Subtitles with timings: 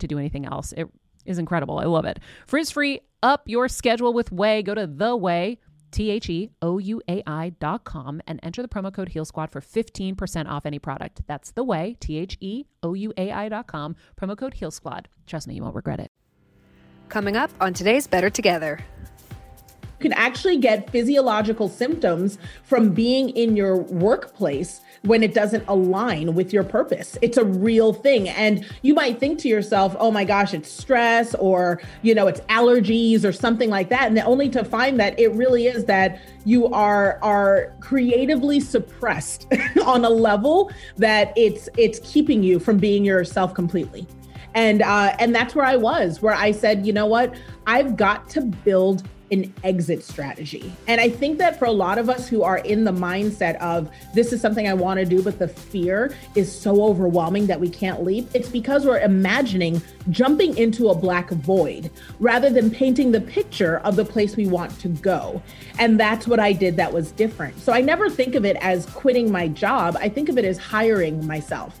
[0.00, 0.72] to do anything else.
[0.72, 0.88] It
[1.24, 1.78] is incredible.
[1.78, 2.18] I love it.
[2.46, 4.64] Frizz free, up your schedule with Ouai.
[4.64, 5.58] Go to the Ouai.
[5.90, 9.24] T H E O U A I dot com and enter the promo code Heal
[9.24, 11.22] Squad for 15% off any product.
[11.26, 14.70] That's the Ouai, T H E O U A I dot com, promo code Heal
[14.70, 15.08] Squad.
[15.26, 16.10] Trust me, you won't regret it.
[17.08, 18.78] Coming up on today's Better Together.
[19.98, 26.34] You can actually get physiological symptoms from being in your workplace when it doesn't align
[26.34, 27.16] with your purpose.
[27.22, 28.28] It's a real thing.
[28.28, 32.40] And you might think to yourself, oh my gosh, it's stress or, you know, it's
[32.42, 34.08] allergies or something like that.
[34.08, 39.46] And only to find that it really is that you are are creatively suppressed
[39.86, 44.06] on a level that it's it's keeping you from being yourself completely
[44.54, 47.34] and uh, and that's where I was, where I said, you know what,
[47.66, 50.72] I've got to build an exit strategy.
[50.86, 53.90] And I think that for a lot of us who are in the mindset of
[54.14, 57.68] this is something I want to do, but the fear is so overwhelming that we
[57.68, 59.80] can't leap, it's because we're imagining
[60.10, 64.78] jumping into a black void rather than painting the picture of the place we want
[64.80, 65.42] to go.
[65.78, 67.58] And that's what I did that was different.
[67.60, 70.58] So I never think of it as quitting my job, I think of it as
[70.58, 71.80] hiring myself.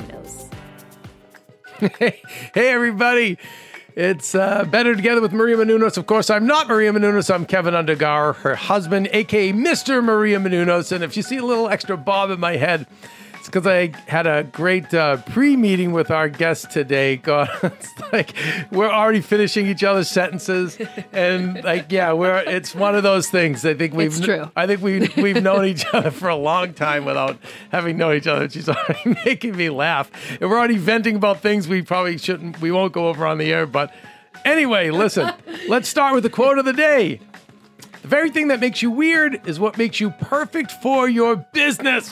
[0.01, 0.53] Menounos.
[1.99, 2.21] hey,
[2.55, 3.37] everybody.
[3.95, 5.97] It's uh, Better Together with Maria Menounos.
[5.97, 7.33] Of course, I'm not Maria Menounos.
[7.33, 10.03] I'm Kevin Undergaro, her husband, aka Mr.
[10.03, 10.91] Maria Menounos.
[10.91, 12.87] And if you see a little extra bob in my head,
[13.41, 17.17] it's because I had a great uh, pre-meeting with our guest today.
[17.17, 18.35] God, it's like
[18.71, 20.77] we're already finishing each other's sentences,
[21.11, 23.65] and like yeah, we're it's one of those things.
[23.65, 24.13] I think we've.
[24.55, 27.35] I think we we've known each other for a long time without
[27.71, 28.47] having known each other.
[28.47, 32.61] She's already making me laugh, and we're already venting about things we probably shouldn't.
[32.61, 33.91] We won't go over on the air, but
[34.45, 35.33] anyway, listen.
[35.67, 37.19] let's start with the quote of the day.
[38.03, 42.11] The very thing that makes you weird is what makes you perfect for your business.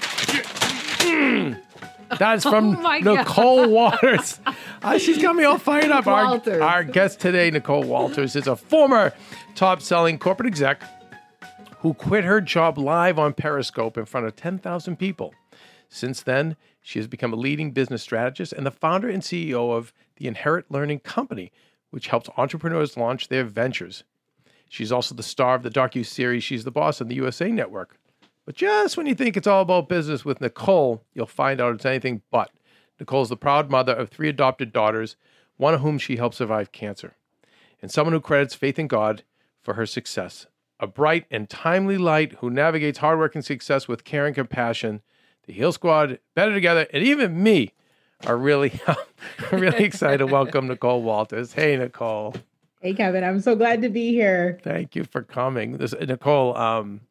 [2.17, 3.03] That's from Oh God.
[3.03, 4.39] Nicole Walters.
[4.81, 6.07] Uh, she's got me all fired up.
[6.07, 9.13] Our, our guest today, Nicole Walters, is a former
[9.55, 10.81] top selling corporate exec
[11.79, 15.33] who quit her job live on Periscope in front of 10,000 people.
[15.87, 19.93] Since then, she has become a leading business strategist and the founder and CEO of
[20.17, 21.51] the Inherit Learning Company,
[21.89, 24.03] which helps entrepreneurs launch their ventures.
[24.67, 27.97] She's also the star of the docu-series She's the Boss on the USA Network.
[28.49, 31.85] But just when you think it's all about business with Nicole, you'll find out it's
[31.85, 32.49] anything but.
[32.99, 35.17] Nicole's the proud mother of three adopted daughters,
[35.57, 37.15] one of whom she helped survive cancer,
[37.79, 39.21] and someone who credits faith in God
[39.61, 40.47] for her success.
[40.79, 45.03] A bright and timely light who navigates hard work and success with care and compassion.
[45.45, 47.73] The Heal Squad, Better Together, and even me
[48.25, 48.81] are really,
[49.51, 51.53] really excited to welcome Nicole Walters.
[51.53, 52.33] Hey, Nicole.
[52.81, 53.23] Hey, Kevin.
[53.23, 54.57] I'm so glad to be here.
[54.63, 55.77] Thank you for coming.
[55.77, 57.01] This, Nicole, um,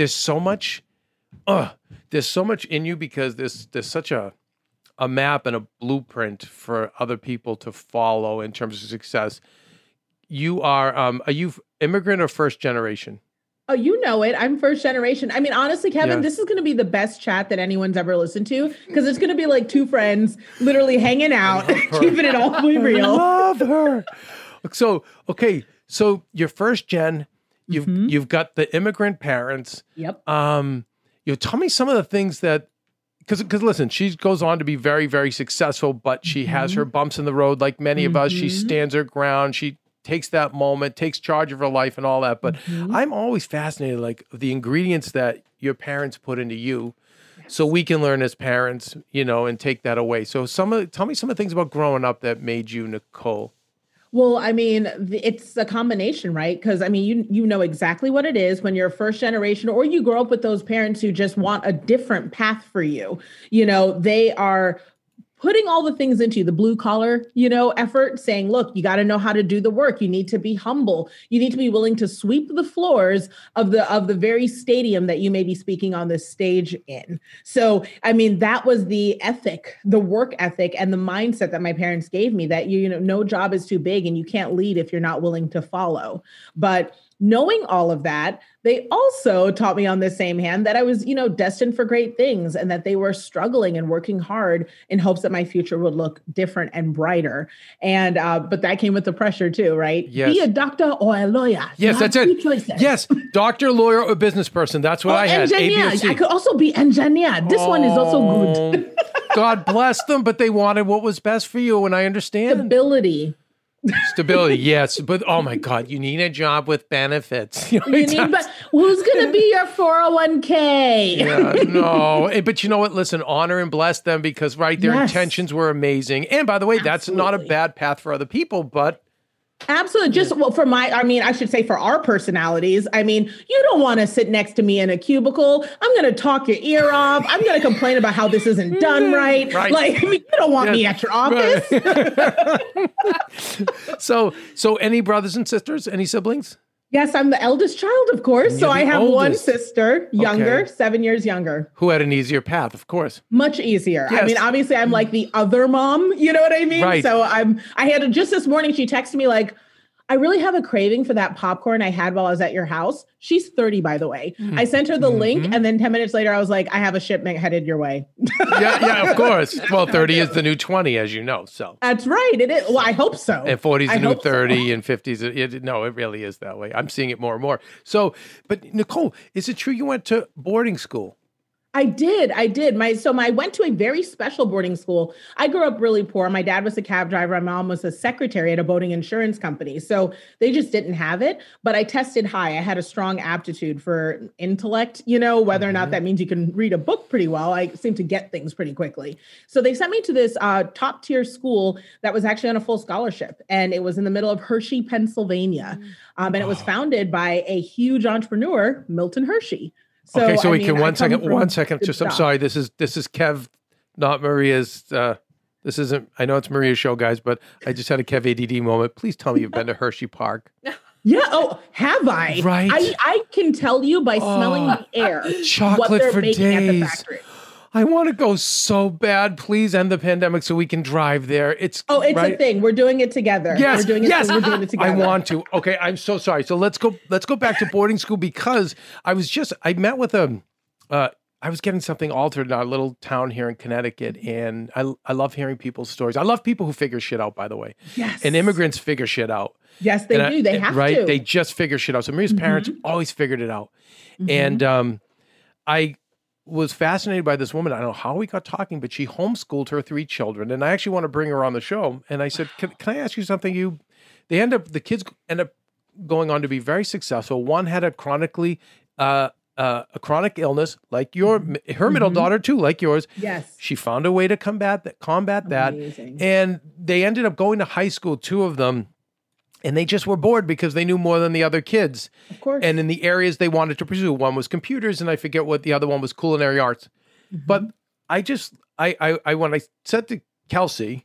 [0.00, 0.82] there's so much,
[1.46, 1.72] uh,
[2.08, 4.32] there's so much in you because there's there's such a
[4.96, 9.42] a map and a blueprint for other people to follow in terms of success.
[10.26, 13.20] You are um, are you immigrant or first generation?
[13.68, 14.34] Oh, you know it.
[14.38, 15.30] I'm first generation.
[15.32, 18.16] I mean, honestly, Kevin, this is going to be the best chat that anyone's ever
[18.16, 21.68] listened to because it's going to be like two friends literally hanging out,
[22.00, 23.16] keeping it all way I real.
[23.16, 24.06] love her.
[24.72, 27.26] So okay, so you're first gen.
[27.70, 28.08] You've Mm-hmm.
[28.08, 29.82] you've got the immigrant parents.
[29.96, 30.28] Yep.
[30.28, 30.84] Um,
[31.24, 32.68] you know, tell me some of the things that
[33.18, 36.78] because because listen, she goes on to be very very successful, but she has Mm-hmm.
[36.80, 38.32] her bumps in the road, like many of us.
[38.32, 39.54] She stands her ground.
[39.54, 42.40] She takes that moment, takes charge of her life, and all that.
[42.40, 42.94] But Mm-hmm.
[42.96, 46.94] I'm always fascinated, like the ingredients that your parents put into you.
[47.46, 50.24] So we can learn as parents, you know, and take that away.
[50.24, 52.86] So some of tell me some of the things about growing up that made you
[52.86, 53.52] Nicole.
[54.12, 56.60] Well, I mean, it's a combination, right?
[56.60, 59.84] Because I mean, you you know exactly what it is when you're first generation, or
[59.84, 63.18] you grow up with those parents who just want a different path for you.
[63.50, 64.80] You know, they are
[65.40, 68.82] putting all the things into you, the blue collar, you know, effort, saying, look, you
[68.82, 70.00] got to know how to do the work.
[70.00, 71.10] You need to be humble.
[71.30, 75.06] You need to be willing to sweep the floors of the of the very stadium
[75.06, 77.18] that you may be speaking on this stage in.
[77.44, 81.72] So, I mean, that was the ethic, the work ethic and the mindset that my
[81.72, 84.54] parents gave me that you, you know, no job is too big and you can't
[84.54, 86.22] lead if you're not willing to follow.
[86.54, 90.82] But knowing all of that, they also taught me on the same hand that I
[90.82, 94.68] was, you know, destined for great things and that they were struggling and working hard
[94.90, 97.48] in hopes that my future would look different and brighter.
[97.80, 100.06] And uh, but that came with the pressure too, right?
[100.08, 100.34] Yes.
[100.34, 101.70] Be a doctor or a lawyer.
[101.76, 102.40] Yes, that's it.
[102.40, 102.80] choices.
[102.80, 104.82] Yes, doctor, lawyer, or business person.
[104.82, 105.52] That's what Or I had.
[105.52, 106.10] Engineer.
[106.10, 107.40] I could also be engineer.
[107.48, 108.20] This one is also
[108.72, 108.94] good.
[108.98, 112.58] Oh, God bless them, but they wanted what was best for you, and I understand.
[112.58, 113.34] Stability.
[114.08, 117.72] Stability, yes, but oh my God, you need a job with benefits.
[117.72, 121.16] You, know, You need, but who's going to be your 401k?
[121.16, 122.92] yeah, no, Eh, but you know what?
[122.92, 125.10] Listen, honor and bless them because right, their Yes.
[125.10, 126.26] intentions were amazing.
[126.26, 129.02] And by the way, that's not a bad path for other people, but
[129.68, 130.12] Absolutely.
[130.12, 132.88] Just well, for my, I mean, I should say for our personalities.
[132.92, 135.64] I mean, you don't want to sit next to me in a cubicle.
[135.80, 137.24] I'm going to talk your ear off.
[137.28, 139.52] I'm going to complain about how this isn't done right.
[139.52, 139.72] Right.
[139.72, 141.66] Like, I mean, you don't want me at your office.
[143.98, 146.58] so so any brothers and sisters, any siblings?
[146.90, 148.58] Yes, I'm the eldest child, of course.
[148.58, 150.70] So I have one sister, younger, Okay.
[150.70, 151.70] seven years younger.
[151.74, 153.22] Who had an easier path, of course.
[153.30, 154.08] Much easier.
[154.10, 156.12] I mean, obviously, I'm like the other mom.
[156.16, 156.84] You know what I mean?
[156.84, 157.02] Right.
[157.02, 157.60] So I'm.
[157.76, 158.72] I had just this morning.
[158.74, 159.54] She texted me like,
[160.10, 162.66] "I really have a craving for that popcorn I had while I was at your
[162.66, 164.34] house." She's 30, by the way.
[164.38, 164.58] Mm-hmm.
[164.58, 166.94] I sent her the link, and then 10 minutes later, I was like, "I have
[166.94, 168.06] a shipment headed your way."
[168.60, 169.58] Yeah, yeah, of course.
[169.70, 171.44] Well, 30 is the new 20, as you know.
[171.44, 172.32] So That's right.
[172.34, 172.64] It is.
[172.68, 173.44] Well, I hope so.
[173.46, 174.30] and 40 is I the new hope so.
[174.30, 177.34] 30 and 50 is it, no it really is that way i'm seeing it more
[177.34, 178.14] and more so
[178.48, 181.16] but nicole is it true you went to boarding school
[181.72, 182.32] I did.
[182.32, 182.74] I did.
[182.74, 185.14] My so my I went to a very special boarding school.
[185.36, 186.28] I grew up really poor.
[186.28, 187.34] My dad was a cab driver.
[187.34, 189.78] My mom was a secretary at a boating insurance company.
[189.78, 191.40] So they just didn't have it.
[191.62, 192.58] But I tested high.
[192.58, 196.26] I had a strong aptitude for intellect, you know, whether or not that means you
[196.26, 197.52] can read a book pretty well.
[197.52, 199.16] I seem to get things pretty quickly.
[199.46, 202.60] So they sent me to this uh, top tier school that was actually on a
[202.60, 203.42] full scholarship.
[203.48, 205.78] And it was in the middle of Hershey, Pennsylvania.
[206.16, 209.72] Um, and it was founded by a huge entrepreneur, Milton Hershey.
[210.10, 211.86] So, okay so I we mean, can I one come second from one second good
[211.86, 213.48] just i'm sorry this is this is kev
[213.96, 215.14] not maria's uh
[215.62, 218.62] this isn't i know it's maria's show guys but i just had a kev add
[218.64, 220.52] moment please tell me you've been to hershey park
[221.02, 221.20] Yeah.
[221.26, 222.40] Oh, have I?
[222.42, 222.70] Right.
[222.70, 226.54] I, I can tell you by smelling Oh, the air what chocolate they're for making
[226.54, 227.04] at the days.
[227.72, 231.52] I want to go so bad please end the pandemic so we can drive there
[231.54, 232.34] it's Oh, it's right?
[232.34, 232.60] a thing.
[232.60, 233.54] We're doing it together.
[233.58, 234.08] Yes, We're doing it.
[234.08, 234.28] yes.
[234.28, 234.90] We're doing it together.
[234.90, 235.42] I want to.
[235.52, 236.42] Okay, I'm so sorry.
[236.44, 236.96] So let's go.
[237.08, 238.74] Let's go back to boarding school because
[239.04, 239.52] I was just.
[239.62, 240.40] I met with a.
[240.88, 241.08] Uh,
[241.42, 245.12] I was getting something altered in our little town here in Connecticut, and I I
[245.12, 246.16] love hearing people's stories.
[246.16, 247.34] I love people who figure shit out.
[247.34, 248.24] By the way, Yes.
[248.24, 249.56] and immigrants figure shit out.
[249.80, 250.42] Yes, they And I- do.
[250.42, 250.90] they have right?
[250.94, 250.96] to.
[251.00, 251.06] Mm-hmm.
[251.06, 252.04] They just figure shit out.
[252.04, 253.70] So Maria's parents always figured it out,
[254.28, 255.00] and um,
[255.66, 255.96] I
[256.50, 257.72] was fascinated by this woman.
[257.72, 260.70] I don't know how we got talking, but she homeschooled her three children, and I
[260.70, 262.02] actually want to bring her on the show.
[262.08, 263.78] And I said, "Can, can I ask you something?" You,
[264.28, 265.54] they end up the kids end up
[266.06, 267.44] going on to be very successful.
[267.44, 268.60] One had a chronically
[268.98, 271.44] uh, uh, a chronic illness like your
[271.76, 273.06] her middle daughter too, like yours.
[273.16, 273.54] Yes.
[273.58, 276.16] She found a way to combat that, combat that, Amazing.
[276.20, 278.16] and they ended up going to high school.
[278.16, 278.86] Two of them,
[279.62, 282.10] and they just were bored because they knew more than the other kids.
[282.30, 282.64] Of course.
[282.64, 285.62] And in the areas they wanted to pursue, one was computers, and I forget what
[285.62, 286.88] the other one was, culinary arts.
[287.32, 287.46] Mm-hmm.
[287.46, 287.62] But
[288.08, 291.04] I just, I, I, I, when I said to Kelsey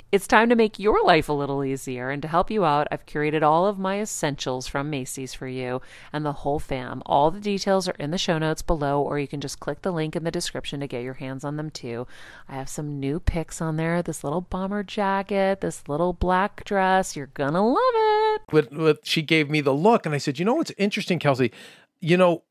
[0.11, 2.09] it's time to make your life a little easier.
[2.09, 5.81] And to help you out, I've curated all of my essentials from Macy's for you
[6.11, 7.01] and the whole fam.
[7.05, 9.91] All the details are in the show notes below, or you can just click the
[9.91, 12.07] link in the description to get your hands on them too.
[12.49, 17.15] I have some new picks on there this little bomber jacket, this little black dress.
[17.15, 18.41] You're gonna love it.
[18.51, 21.51] with, with she gave me the look and I said, you know what's interesting, Kelsey?
[22.01, 22.43] You know,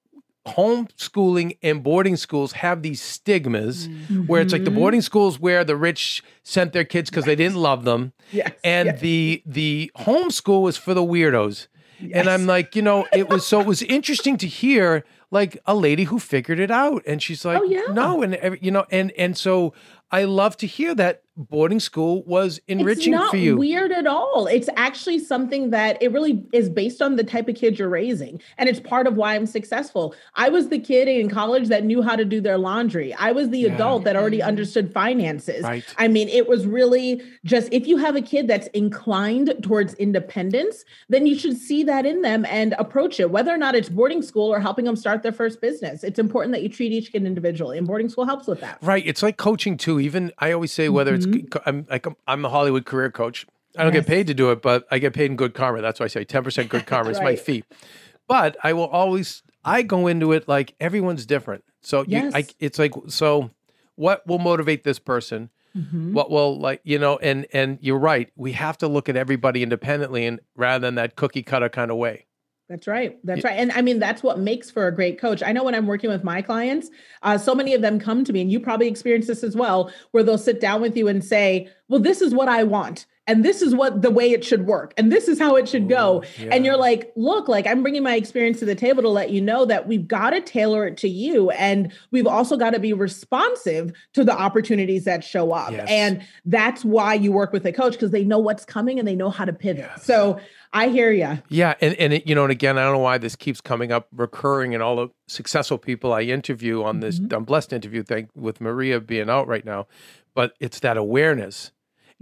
[0.56, 3.88] homeschooling and boarding schools have these stigmas
[4.26, 4.78] where it's like the mm-hmm.
[4.78, 8.12] boarding schools where the rich sent their kids because they didn't love them.
[8.32, 9.00] Yes, And yes.
[9.00, 11.68] the the homeschool was for the weirdos.
[12.14, 15.74] And I'm like, you know, it was so it was interesting to hear like a
[15.74, 17.92] lady who figured it out and she's oh, like Oh, yeah.
[17.92, 19.72] no and you know and and so
[20.10, 23.56] I love to hear that boarding school was enriching it's not for you.
[23.56, 24.46] weird at all.
[24.46, 28.40] It's actually something that it really is based on the type of kid you're raising.
[28.58, 30.14] And it's part of why I'm successful.
[30.34, 33.14] I was the kid in college that knew how to do their laundry.
[33.14, 35.62] I was the adult that already understood finances.
[35.62, 35.84] Right.
[35.98, 40.84] I mean, it was really just if you have a kid that's inclined towards independence,
[41.08, 44.22] then you should see that in them and approach it, whether or not it's boarding
[44.22, 46.04] school or helping them start their first business.
[46.04, 48.78] It's important that you treat each kid individually, and boarding school helps with that.
[48.82, 49.06] Right.
[49.06, 50.00] It's like coaching too.
[50.00, 51.29] Even I always say whether it's
[51.66, 53.46] I'm like I'm a Hollywood career coach.
[53.76, 53.96] I don't Mm-hmm.
[53.96, 54.04] Yes.
[54.04, 55.80] get paid to do it, but I get paid in good karma.
[55.80, 57.62] That's why I say 10% good karma is my fee.
[58.26, 61.62] But I will always I go into it like everyone's different.
[61.80, 62.54] So you, I, Yes.
[62.58, 63.50] it's like so
[63.96, 65.50] what will motivate this person?
[65.76, 66.14] Mm-hmm.
[66.14, 68.28] What will like you know and and you're right.
[68.36, 71.96] We have to look at everybody independently and rather than that cookie cutter kind of
[71.96, 72.26] way.
[72.70, 73.18] That's right.
[73.24, 73.58] That's right.
[73.58, 75.42] And I mean, that's what makes for a great coach.
[75.42, 76.88] I know when I'm working with my clients,
[77.22, 79.90] uh, so many of them come to me, and you probably experience this as well,
[80.12, 83.06] where they'll sit down with you and say, Well, this is what I want.
[83.26, 84.92] And this is what the way it should work.
[84.96, 86.24] And this is how it should go.
[86.38, 89.40] And you're like, Look, like I'm bringing my experience to the table to let you
[89.40, 91.50] know that we've got to tailor it to you.
[91.50, 95.72] And we've also got to be responsive to the opportunities that show up.
[95.72, 95.88] Yes.
[95.90, 99.16] And that's why you work with a coach because they know what's coming and they
[99.16, 99.90] know how to pivot.
[100.00, 100.38] So
[100.72, 101.42] I hear you.
[101.48, 103.90] Yeah, and and it, you know, and again, I don't know why this keeps coming
[103.90, 107.18] up, recurring in all the successful people I interview on this.
[107.18, 107.34] Mm-hmm.
[107.34, 109.88] I'm blessed interview thing with Maria being out right now,
[110.34, 111.72] but it's that awareness.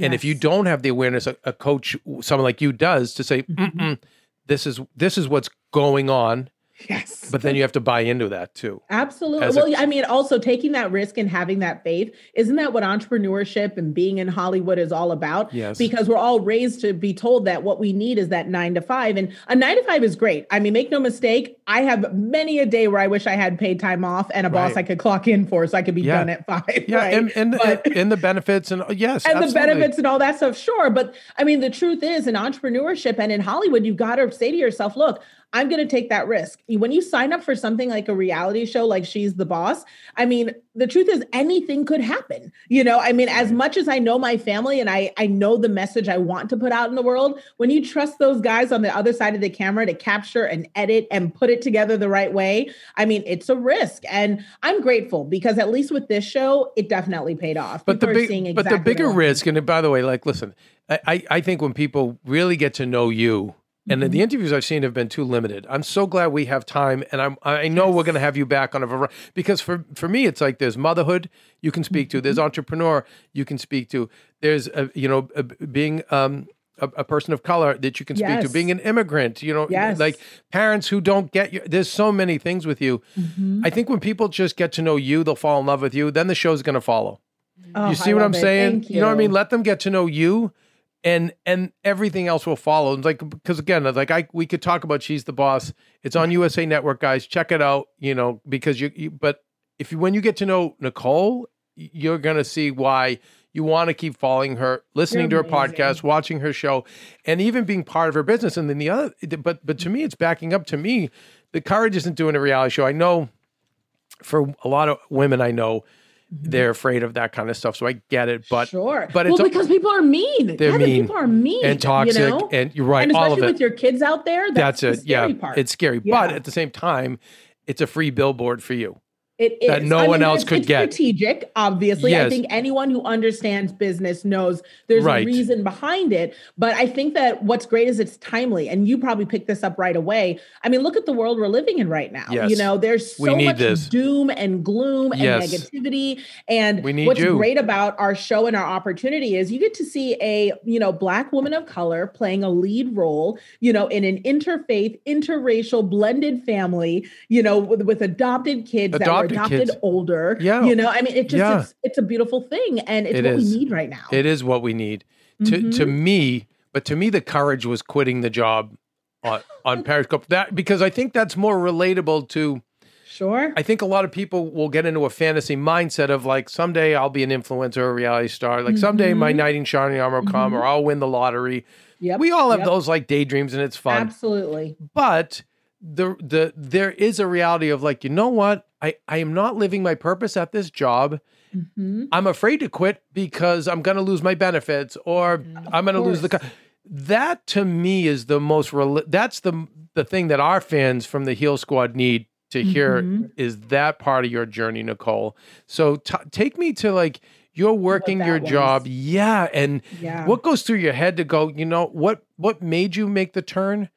[0.01, 3.25] And if you don't have the awareness, a, a coach, someone like you, does to
[3.25, 3.81] say, mm-hmm.
[3.81, 3.99] Mm-mm,
[4.47, 6.51] "This is this is what's going on,"
[6.89, 7.31] Yes.
[7.31, 8.81] but then you have to buy into that too.
[8.91, 9.49] Absolutely.
[9.49, 13.77] Well, I mean, also taking that risk and having that faith, isn't that what entrepreneurship
[13.77, 15.53] and being in Hollywood is all about?
[15.53, 15.79] Yes.
[15.79, 18.81] Because we're all raised to be told that what we need is that nine to
[18.81, 19.17] five.
[19.17, 20.47] And a nine to five is great.
[20.51, 23.59] I mean, make no mistake, I have many a day where I wish I had
[23.59, 24.79] paid time off and a boss Right.
[24.79, 26.19] I could clock in for so I could be Yeah.
[26.19, 26.85] done at five.
[26.87, 27.15] Yeah, right?
[27.15, 30.37] and and, But- and and the benefits and yes, and the benefits and all that
[30.37, 30.91] stuff, sure.
[30.91, 34.51] But I mean, the truth is, in entrepreneurship and in Hollywood, you've got to say
[34.51, 36.61] to yourself, look, I'm going to take that risk.
[36.69, 39.85] When you sign up for something like a reality show, like She's the Boss,
[40.17, 42.53] I mean, the truth is, anything could happen.
[42.69, 45.57] You know, I mean, as much as I know my family and I, I know
[45.57, 48.73] the message I want to put out in the world, when you trust those guys
[48.73, 51.97] on the other side of the camera to capture and edit and put it together
[51.97, 54.03] the right way, I mean, it's a risk.
[54.11, 57.87] And I'm grateful because at least with this show, it definitely paid off.
[57.87, 59.19] but the People big, seeing but the bigger what I want.
[59.19, 60.55] risk, and by the way, like, listen,
[60.91, 63.55] I, I think when people really get to know you,
[63.91, 64.11] and Mm-hmm.
[64.11, 65.67] the interviews I've seen have been too limited.
[65.71, 68.47] I'm so glad we have time, and I'm I know we're going to have you
[68.47, 71.29] back on a variety because for for me it's like there's motherhood
[71.61, 72.25] you can speak to, Mm-hmm.
[72.25, 74.09] there's entrepreneur you can speak to,
[74.41, 76.47] there's a, you know a, being um
[76.81, 79.67] a, a person of color that you can speak to, being an immigrant, you know,
[79.69, 79.99] Yes.
[79.99, 80.17] like
[80.53, 81.61] parents who don't get you.
[81.67, 83.03] There's so many things with you.
[83.19, 83.63] Mm-hmm.
[83.65, 86.13] I think when people just get to know you, they'll fall in love with you.
[86.13, 87.21] Then the show's going to follow.
[87.75, 88.41] Oh, You see I what I'm it.
[88.41, 88.71] saying?
[88.83, 89.01] Thank You.
[89.01, 89.33] know what I mean?
[89.33, 90.53] Let them get to know you
[91.05, 92.95] and and everything else will follow.
[92.95, 95.73] It's like because again, like I we could talk about she's the boss.
[96.03, 97.27] It's on USA Network, guys.
[97.27, 97.89] Check it out.
[97.99, 99.45] You know because you, you but
[99.79, 103.19] if you when you get to know Nicole, you're gonna see why
[103.53, 106.85] you want to keep following her, listening You're to her podcast, watching her show,
[107.25, 108.57] and even being part of her business.
[108.57, 110.67] And then the other, but but to me, it's backing up.
[110.67, 111.11] To me,
[111.53, 112.87] the courage isn't doing a reality show.
[112.87, 113.31] I know
[114.23, 115.85] for a lot of women I know,
[116.33, 116.51] Mm-hmm.
[116.51, 117.75] they're afraid of that kind of stuff.
[117.77, 119.09] So I get it, but sure.
[119.15, 120.57] but it's well, because people are mean.
[120.59, 122.49] They're Kevin, mean People are mean and toxic, You know?
[122.53, 123.53] and you're right, and all especially of it.
[123.53, 124.53] with your kids out there.
[124.53, 125.09] That's, That's, the it.
[125.09, 125.57] Yeah, part.
[125.57, 126.27] it's scary, Yeah.
[126.27, 127.19] but at the same time,
[127.67, 129.01] it's a free billboard for you.
[129.39, 129.69] It is.
[129.69, 130.93] that no I one mean, else it's- could it's get.
[130.93, 132.11] Strategic, obviously.
[132.11, 132.27] Yes.
[132.27, 135.23] I think anyone who understands business knows there's Right.
[135.23, 136.35] a reason behind it.
[136.57, 139.79] But I think that what's great is it's timely, and you probably picked this up
[139.79, 140.41] right away.
[140.65, 142.25] I mean, look at the world we're living in right now.
[142.31, 142.51] Yes.
[142.51, 143.89] You know, there's so much this.
[143.89, 145.47] doom and gloom and Yes.
[145.55, 146.21] negativity.
[146.49, 147.37] And what's you.
[147.37, 150.93] great about our show and our opportunity is you get to see a you know
[150.93, 153.39] black woman of color playing a lead role.
[153.61, 157.07] You know, in an interfaith, interracial, blended family.
[157.29, 160.37] You know, with, with adopted kids Adopted that were adopted older.
[160.41, 160.65] Yeah.
[160.65, 161.61] You know, I mean, it just Yeah.
[161.61, 163.53] it's, it's a beautiful thing and it's It what is.
[163.53, 164.05] we need right now.
[164.11, 165.05] It is what we need.
[165.45, 166.05] To to Mm-hmm.
[166.05, 168.77] me, but to me, the courage was quitting the job
[169.25, 170.27] on, on Periscope.
[170.29, 172.63] That because I think that's more relatable to.
[173.07, 173.53] sure.
[173.57, 176.95] I think a lot of people will get into a fantasy mindset of like someday
[176.95, 178.63] I'll be an influencer or a reality star.
[178.63, 181.61] Like someday my knight in shining armor will come, or I'll win the lottery.
[181.63, 182.05] Mm-hmm.
[182.07, 182.21] Yep.
[182.21, 182.67] We all have Yep.
[182.69, 183.97] those like daydreams, and it's fun.
[184.03, 184.77] Absolutely.
[184.95, 185.43] but
[185.81, 189.57] the the there is a reality of like you know what i i am not
[189.57, 191.21] living my purpose at this job
[191.55, 192.09] Mhm.
[192.13, 196.01] i'm afraid to quit because i'm going to lose my benefits or i'm going to
[196.03, 196.39] lose the co-
[196.85, 201.25] that to me is the most rel- that's the the thing that our fans from
[201.25, 203.31] the heal squad need to hear Mhm.
[203.37, 207.21] is that part of your journey nicole so t- take me to like
[207.55, 208.49] you're working your was.
[208.51, 210.25] job yeah and Yeah.
[210.27, 213.43] what goes through your head to go you know what what made you make the
[213.43, 213.89] turn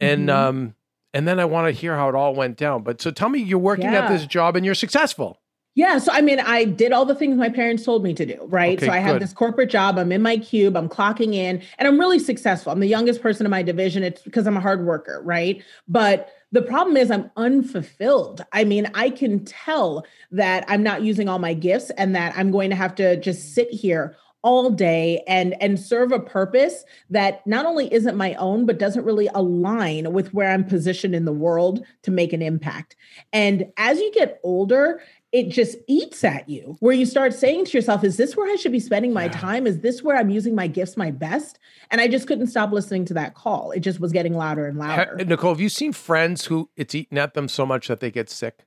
[0.00, 0.34] and Mhm.
[0.34, 0.74] um
[1.14, 3.40] and then i want to hear how it all went down but so tell me
[3.40, 5.40] you're working at this job and you're successful
[5.76, 8.38] Yeah, so I mean, I did all the things my parents told me to do,
[8.48, 8.76] right?
[8.76, 11.86] Okay, so I have this corporate job, I'm in my cube, I'm clocking in, and
[11.86, 12.72] I'm really successful.
[12.72, 14.02] I'm the youngest person in my division.
[14.02, 15.62] It's because I'm a hard worker, right?
[15.86, 18.44] But the problem is I'm unfulfilled.
[18.52, 22.50] I mean, I can tell that I'm not using all my gifts and that I'm
[22.50, 27.46] going to have to just sit here all day and and serve a purpose that
[27.46, 31.32] not only isn't my own but doesn't really align with where I'm positioned in the
[31.32, 32.96] world to make an impact.
[33.32, 37.72] And as you get older, it just eats at you where you start saying to
[37.72, 39.66] yourself is this where i should be spending my time?
[39.66, 41.58] Is this where i'm using my gifts my best?
[41.90, 43.72] And i just couldn't stop listening to that call.
[43.72, 45.16] It just was getting louder and louder.
[45.24, 48.30] Nicole have you seen friends who it's eaten at them so much that they get
[48.30, 48.64] sick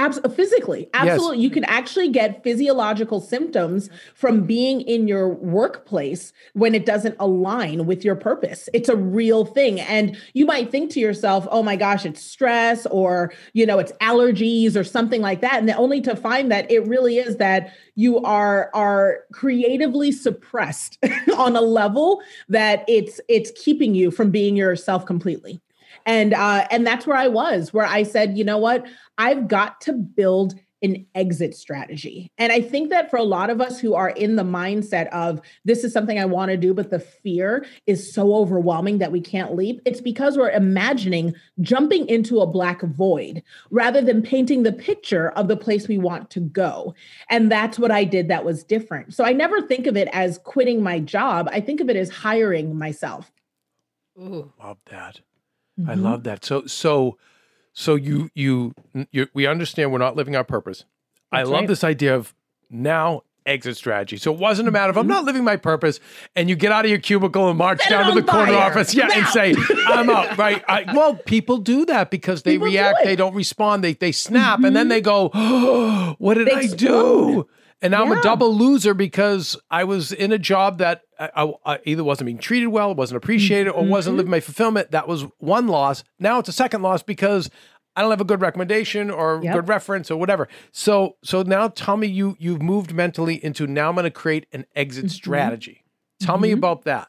[0.00, 0.88] Abs- physically.
[0.94, 1.40] Absolutely.
[1.40, 7.86] You can actually get physiological symptoms from being in your workplace when it doesn't align
[7.86, 8.68] with your purpose.
[8.72, 9.80] It's a real thing.
[9.80, 13.92] And you might think to yourself oh my gosh it's stress or you know it's
[14.00, 17.72] allergies or something like that and then only to find that it really is that
[17.94, 20.98] you are are creatively suppressed
[21.36, 25.60] on a level that it's it's keeping you from being yourself completely.
[26.06, 28.86] And uh and that's where i was where i said you know what
[29.20, 32.30] i've got to build an exit strategy.
[32.38, 35.40] And i think that for a lot of us who are in the mindset of
[35.64, 39.20] this is something i want to do but the fear is so overwhelming that we
[39.20, 44.72] can't leap it's because we're imagining jumping into a black void rather than painting the
[44.72, 46.94] picture of the place we want to go.
[47.28, 49.14] And that's what i did that was different.
[49.14, 52.08] So i never think of it as quitting my job i think of it as
[52.08, 53.30] hiring myself.
[54.16, 55.20] Love that.
[55.86, 56.02] I mm-hmm.
[56.02, 56.44] love that.
[56.44, 57.18] So so
[57.72, 58.74] so you you
[59.12, 60.84] you we understand we're not living our purpose
[61.32, 61.68] i love right.
[61.68, 62.34] this idea of
[62.68, 65.98] now exit strategy so it wasn't a matter of i'm not living my purpose
[66.36, 68.94] and you get out of your cubicle and march Set down to the corner office
[68.94, 69.54] yeah and say
[69.86, 72.98] i'm out right I, well people do that because they People react.
[72.98, 73.08] Mm-hmm.
[73.08, 76.60] they don't respond they they snap and then they go oh, what did They i
[76.66, 77.46] do explode.
[77.82, 81.74] And now I'm a double loser because I was in a job that I, I-
[81.74, 83.90] I either wasn't being treated well, wasn't appreciated, or Mm-hmm.
[83.90, 84.90] wasn't living my fulfillment.
[84.90, 86.04] That was one loss.
[86.18, 87.50] Now it's a second loss because
[87.96, 89.54] I don't have a good recommendation or Yep.
[89.54, 90.48] good reference or whatever.
[90.72, 94.46] So so now tell me you you've moved mentally into now I'm going to create
[94.52, 95.10] an exit Mm-hmm.
[95.10, 95.84] strategy.
[96.20, 97.08] Tell me about that.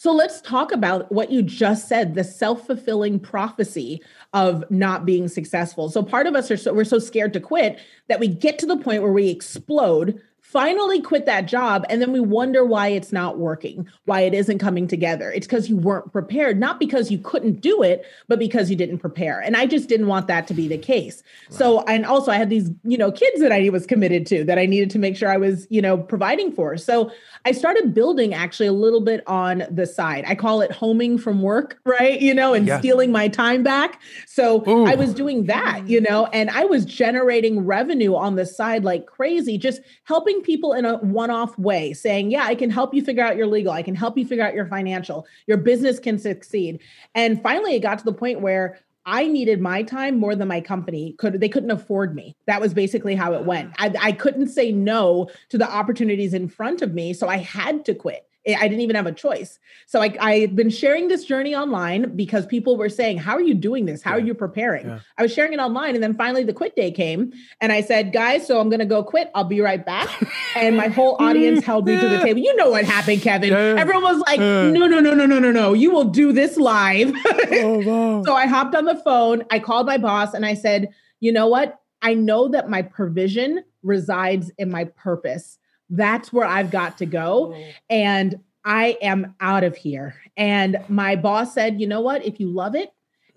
[0.00, 4.00] So let's talk about what you just said, the self-fulfilling prophecy
[4.32, 5.90] of not being successful.
[5.90, 8.66] So part of us are so we're so scared to quit that we get to
[8.66, 13.12] the point where we explode finally quit that job and then we wonder why it's
[13.12, 15.30] not working why it isn't coming together.
[15.30, 18.98] It's because you weren't prepared not because you couldn't do it but because you didn't
[18.98, 21.22] prepare and i just didn't want that to be the case.
[21.50, 21.58] Right.
[21.58, 24.58] so and also i had these you know kids that i was committed to that
[24.58, 26.78] i needed to make sure i was you know providing for.
[26.78, 27.12] So
[27.44, 30.24] i started building actually a little bit on the side.
[30.26, 32.18] I call it homing from work right?
[32.18, 32.78] You know and yeah.
[32.78, 34.00] stealing my time back.
[34.26, 34.86] So Ooh.
[34.86, 35.90] i was doing that mm.
[35.90, 40.54] you know and i was generating revenue on the side like crazy just helping helping
[40.54, 43.72] people in a one-off way saying yeah i can help you figure out your legal
[43.72, 46.80] i can help you figure out your financial your business can succeed
[47.14, 48.78] and finally it got to the point where
[49.10, 51.40] I needed my time more than my company could.
[51.40, 52.36] They couldn't afford me.
[52.46, 53.72] That was basically how it went.
[53.78, 53.84] Ah.
[53.84, 57.86] I, I couldn't say no to the opportunities in front of me, so I had
[57.86, 58.27] to quit.
[58.54, 59.58] I didn't even have a choice.
[59.86, 63.54] So I, I've been sharing this journey online because people were saying, How are you
[63.54, 64.02] doing this?
[64.02, 64.16] How yeah.
[64.16, 64.86] are you preparing?
[64.86, 65.00] Yeah.
[65.16, 65.94] I was sharing it online.
[65.94, 67.32] And then finally the quit day came.
[67.60, 69.30] And I said, Guys, so I'm going to go quit.
[69.34, 70.08] I'll be right back.
[70.56, 72.40] and my whole audience held me to the table.
[72.40, 73.50] You know what happened, Kevin.
[73.50, 73.76] Yeah.
[73.78, 75.72] Everyone was like, No, no, no, no, no, no, no.
[75.72, 77.12] You will do this live.
[77.52, 78.22] oh, wow.
[78.28, 79.44] So I hopped on the phone.
[79.50, 80.88] I called my boss and I said,
[81.20, 81.80] You know what?
[82.02, 85.58] I know that my provision resides in my purpose
[85.90, 87.54] that's where I've got to go.
[87.54, 87.64] Oh.
[87.88, 90.16] And I am out of here.
[90.36, 92.24] And my boss said, you know what?
[92.24, 92.90] If you love it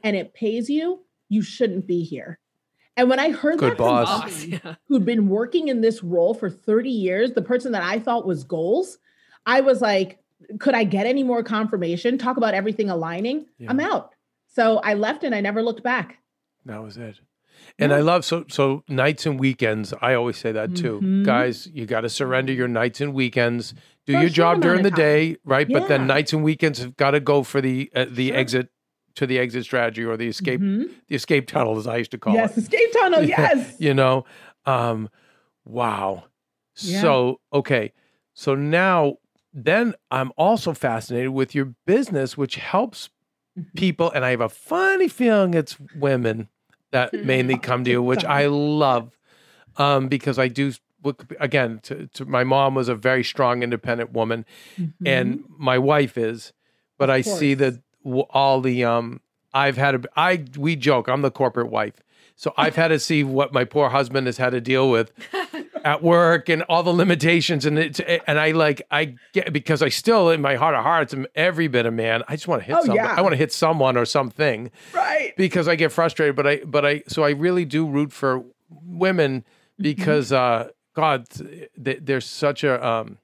[0.03, 2.39] and it pays you, you shouldn't be here.
[2.97, 4.43] And when I heard Good that boss.
[4.43, 4.75] from yeah.
[4.87, 8.43] who'd been working in this role for 30 years, the person that I thought was
[8.43, 8.97] goals,
[9.45, 10.19] I was like,
[10.59, 12.17] could I get any more confirmation?
[12.17, 13.45] Talk about everything aligning.
[13.57, 13.69] Yeah.
[13.69, 14.13] I'm out.
[14.47, 16.17] So I left and I never looked back.
[16.65, 17.19] That was it.
[17.79, 19.93] And I love so so nights and weekends.
[20.01, 21.23] I always say that too, mm-hmm.
[21.23, 21.67] guys.
[21.73, 23.73] You got to surrender your nights and weekends.
[24.05, 25.69] Do for your job during the day, right?
[25.69, 25.79] Yeah.
[25.79, 28.37] But then nights and weekends have got to go for the uh, the sure.
[28.37, 28.69] exit
[29.15, 30.91] to the exit strategy or the escape mm-hmm.
[31.07, 32.57] the escape tunnel, as I used to call yes, it.
[32.57, 33.23] Yes, escape tunnel.
[33.27, 33.75] Yes.
[33.79, 34.25] you know,
[34.65, 35.09] um,
[35.65, 36.25] wow.
[36.77, 37.01] Yeah.
[37.01, 37.93] So okay,
[38.33, 39.17] so now
[39.53, 43.09] then I'm also fascinated with your business, which helps
[43.57, 43.77] mm-hmm.
[43.77, 46.49] people, and I have a funny feeling it's women
[46.91, 49.17] that mainly come to you, which I love
[49.77, 50.73] um, because I do.
[51.39, 54.45] Again, to, to, my mom was a very strong, independent woman,
[54.77, 55.07] mm-hmm.
[55.07, 56.53] and my wife is.
[56.99, 57.81] But I see that
[58.29, 59.21] all the um,
[59.53, 59.95] I've had.
[59.95, 62.03] A, I we joke I'm the corporate wife,
[62.35, 65.11] so I've had to see what my poor husband has had to deal with
[65.83, 69.89] at work and all the limitations and it's and I like I get because I
[69.89, 72.23] still in my heart of hearts am every bit a man.
[72.27, 73.15] I just want to hit oh, Yeah.
[73.15, 74.71] I want to hit someone or something.
[74.93, 75.33] Right.
[75.37, 79.41] Because I get frustrated, but I but I so I really do root for women
[79.41, 79.83] mm-hmm.
[79.83, 81.27] because uh God
[81.77, 83.17] they, they're such a um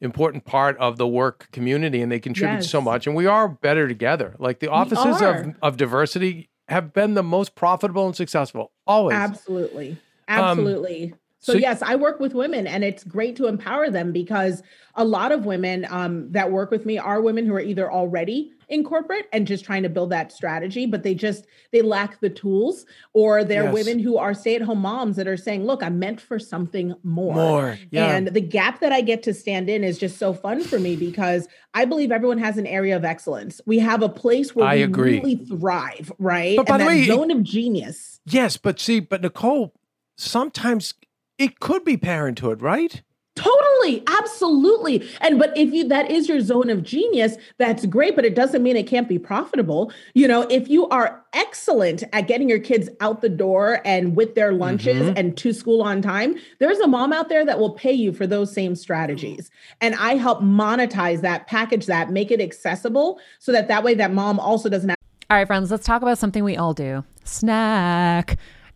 [0.00, 2.70] important part of the work community and they contribute yes.
[2.70, 4.34] so much and we are better together.
[4.38, 9.14] Like the offices of of diversity have been the most profitable and successful always.
[9.14, 9.98] Absolutely.
[10.28, 11.12] Um, Absolutely.
[11.12, 14.62] Um, so, so, yes, I work with women and it's great to empower them because
[14.94, 18.52] a lot of women um, that work with me are women who are either already
[18.68, 22.28] in corporate and just trying to build that strategy, but they just they lack the
[22.28, 23.72] tools, or they're yes.
[23.72, 27.34] women who are stay-at-home moms that are saying, look, I'm meant for something more.
[27.34, 27.78] More.
[27.90, 28.14] Yeah.
[28.14, 30.96] And the gap that I get to stand in is just so fun for me
[30.96, 33.60] because I believe everyone has an area of excellence.
[33.64, 35.20] We have a place where I we agree.
[35.20, 36.56] really thrive, right?
[36.56, 38.20] But by and the way, zone of genius.
[38.26, 39.72] Yes, but see, but Nicole,
[40.16, 40.92] sometimes
[41.38, 43.02] it could be parenthood, right?
[43.38, 45.08] Totally, absolutely.
[45.20, 48.64] And but if you that is your zone of genius, that's great, but it doesn't
[48.64, 49.92] mean it can't be profitable.
[50.14, 54.34] You know, if you are excellent at getting your kids out the door and with
[54.34, 55.16] their lunches mm-hmm.
[55.16, 58.26] and to school on time, there's a mom out there that will pay you for
[58.26, 59.52] those same strategies.
[59.80, 64.12] And I help monetize that, package that, make it accessible so that that way that
[64.12, 64.98] mom also doesn't have
[65.30, 67.04] All right, friends, let's talk about something we all do.
[67.22, 68.36] Snack.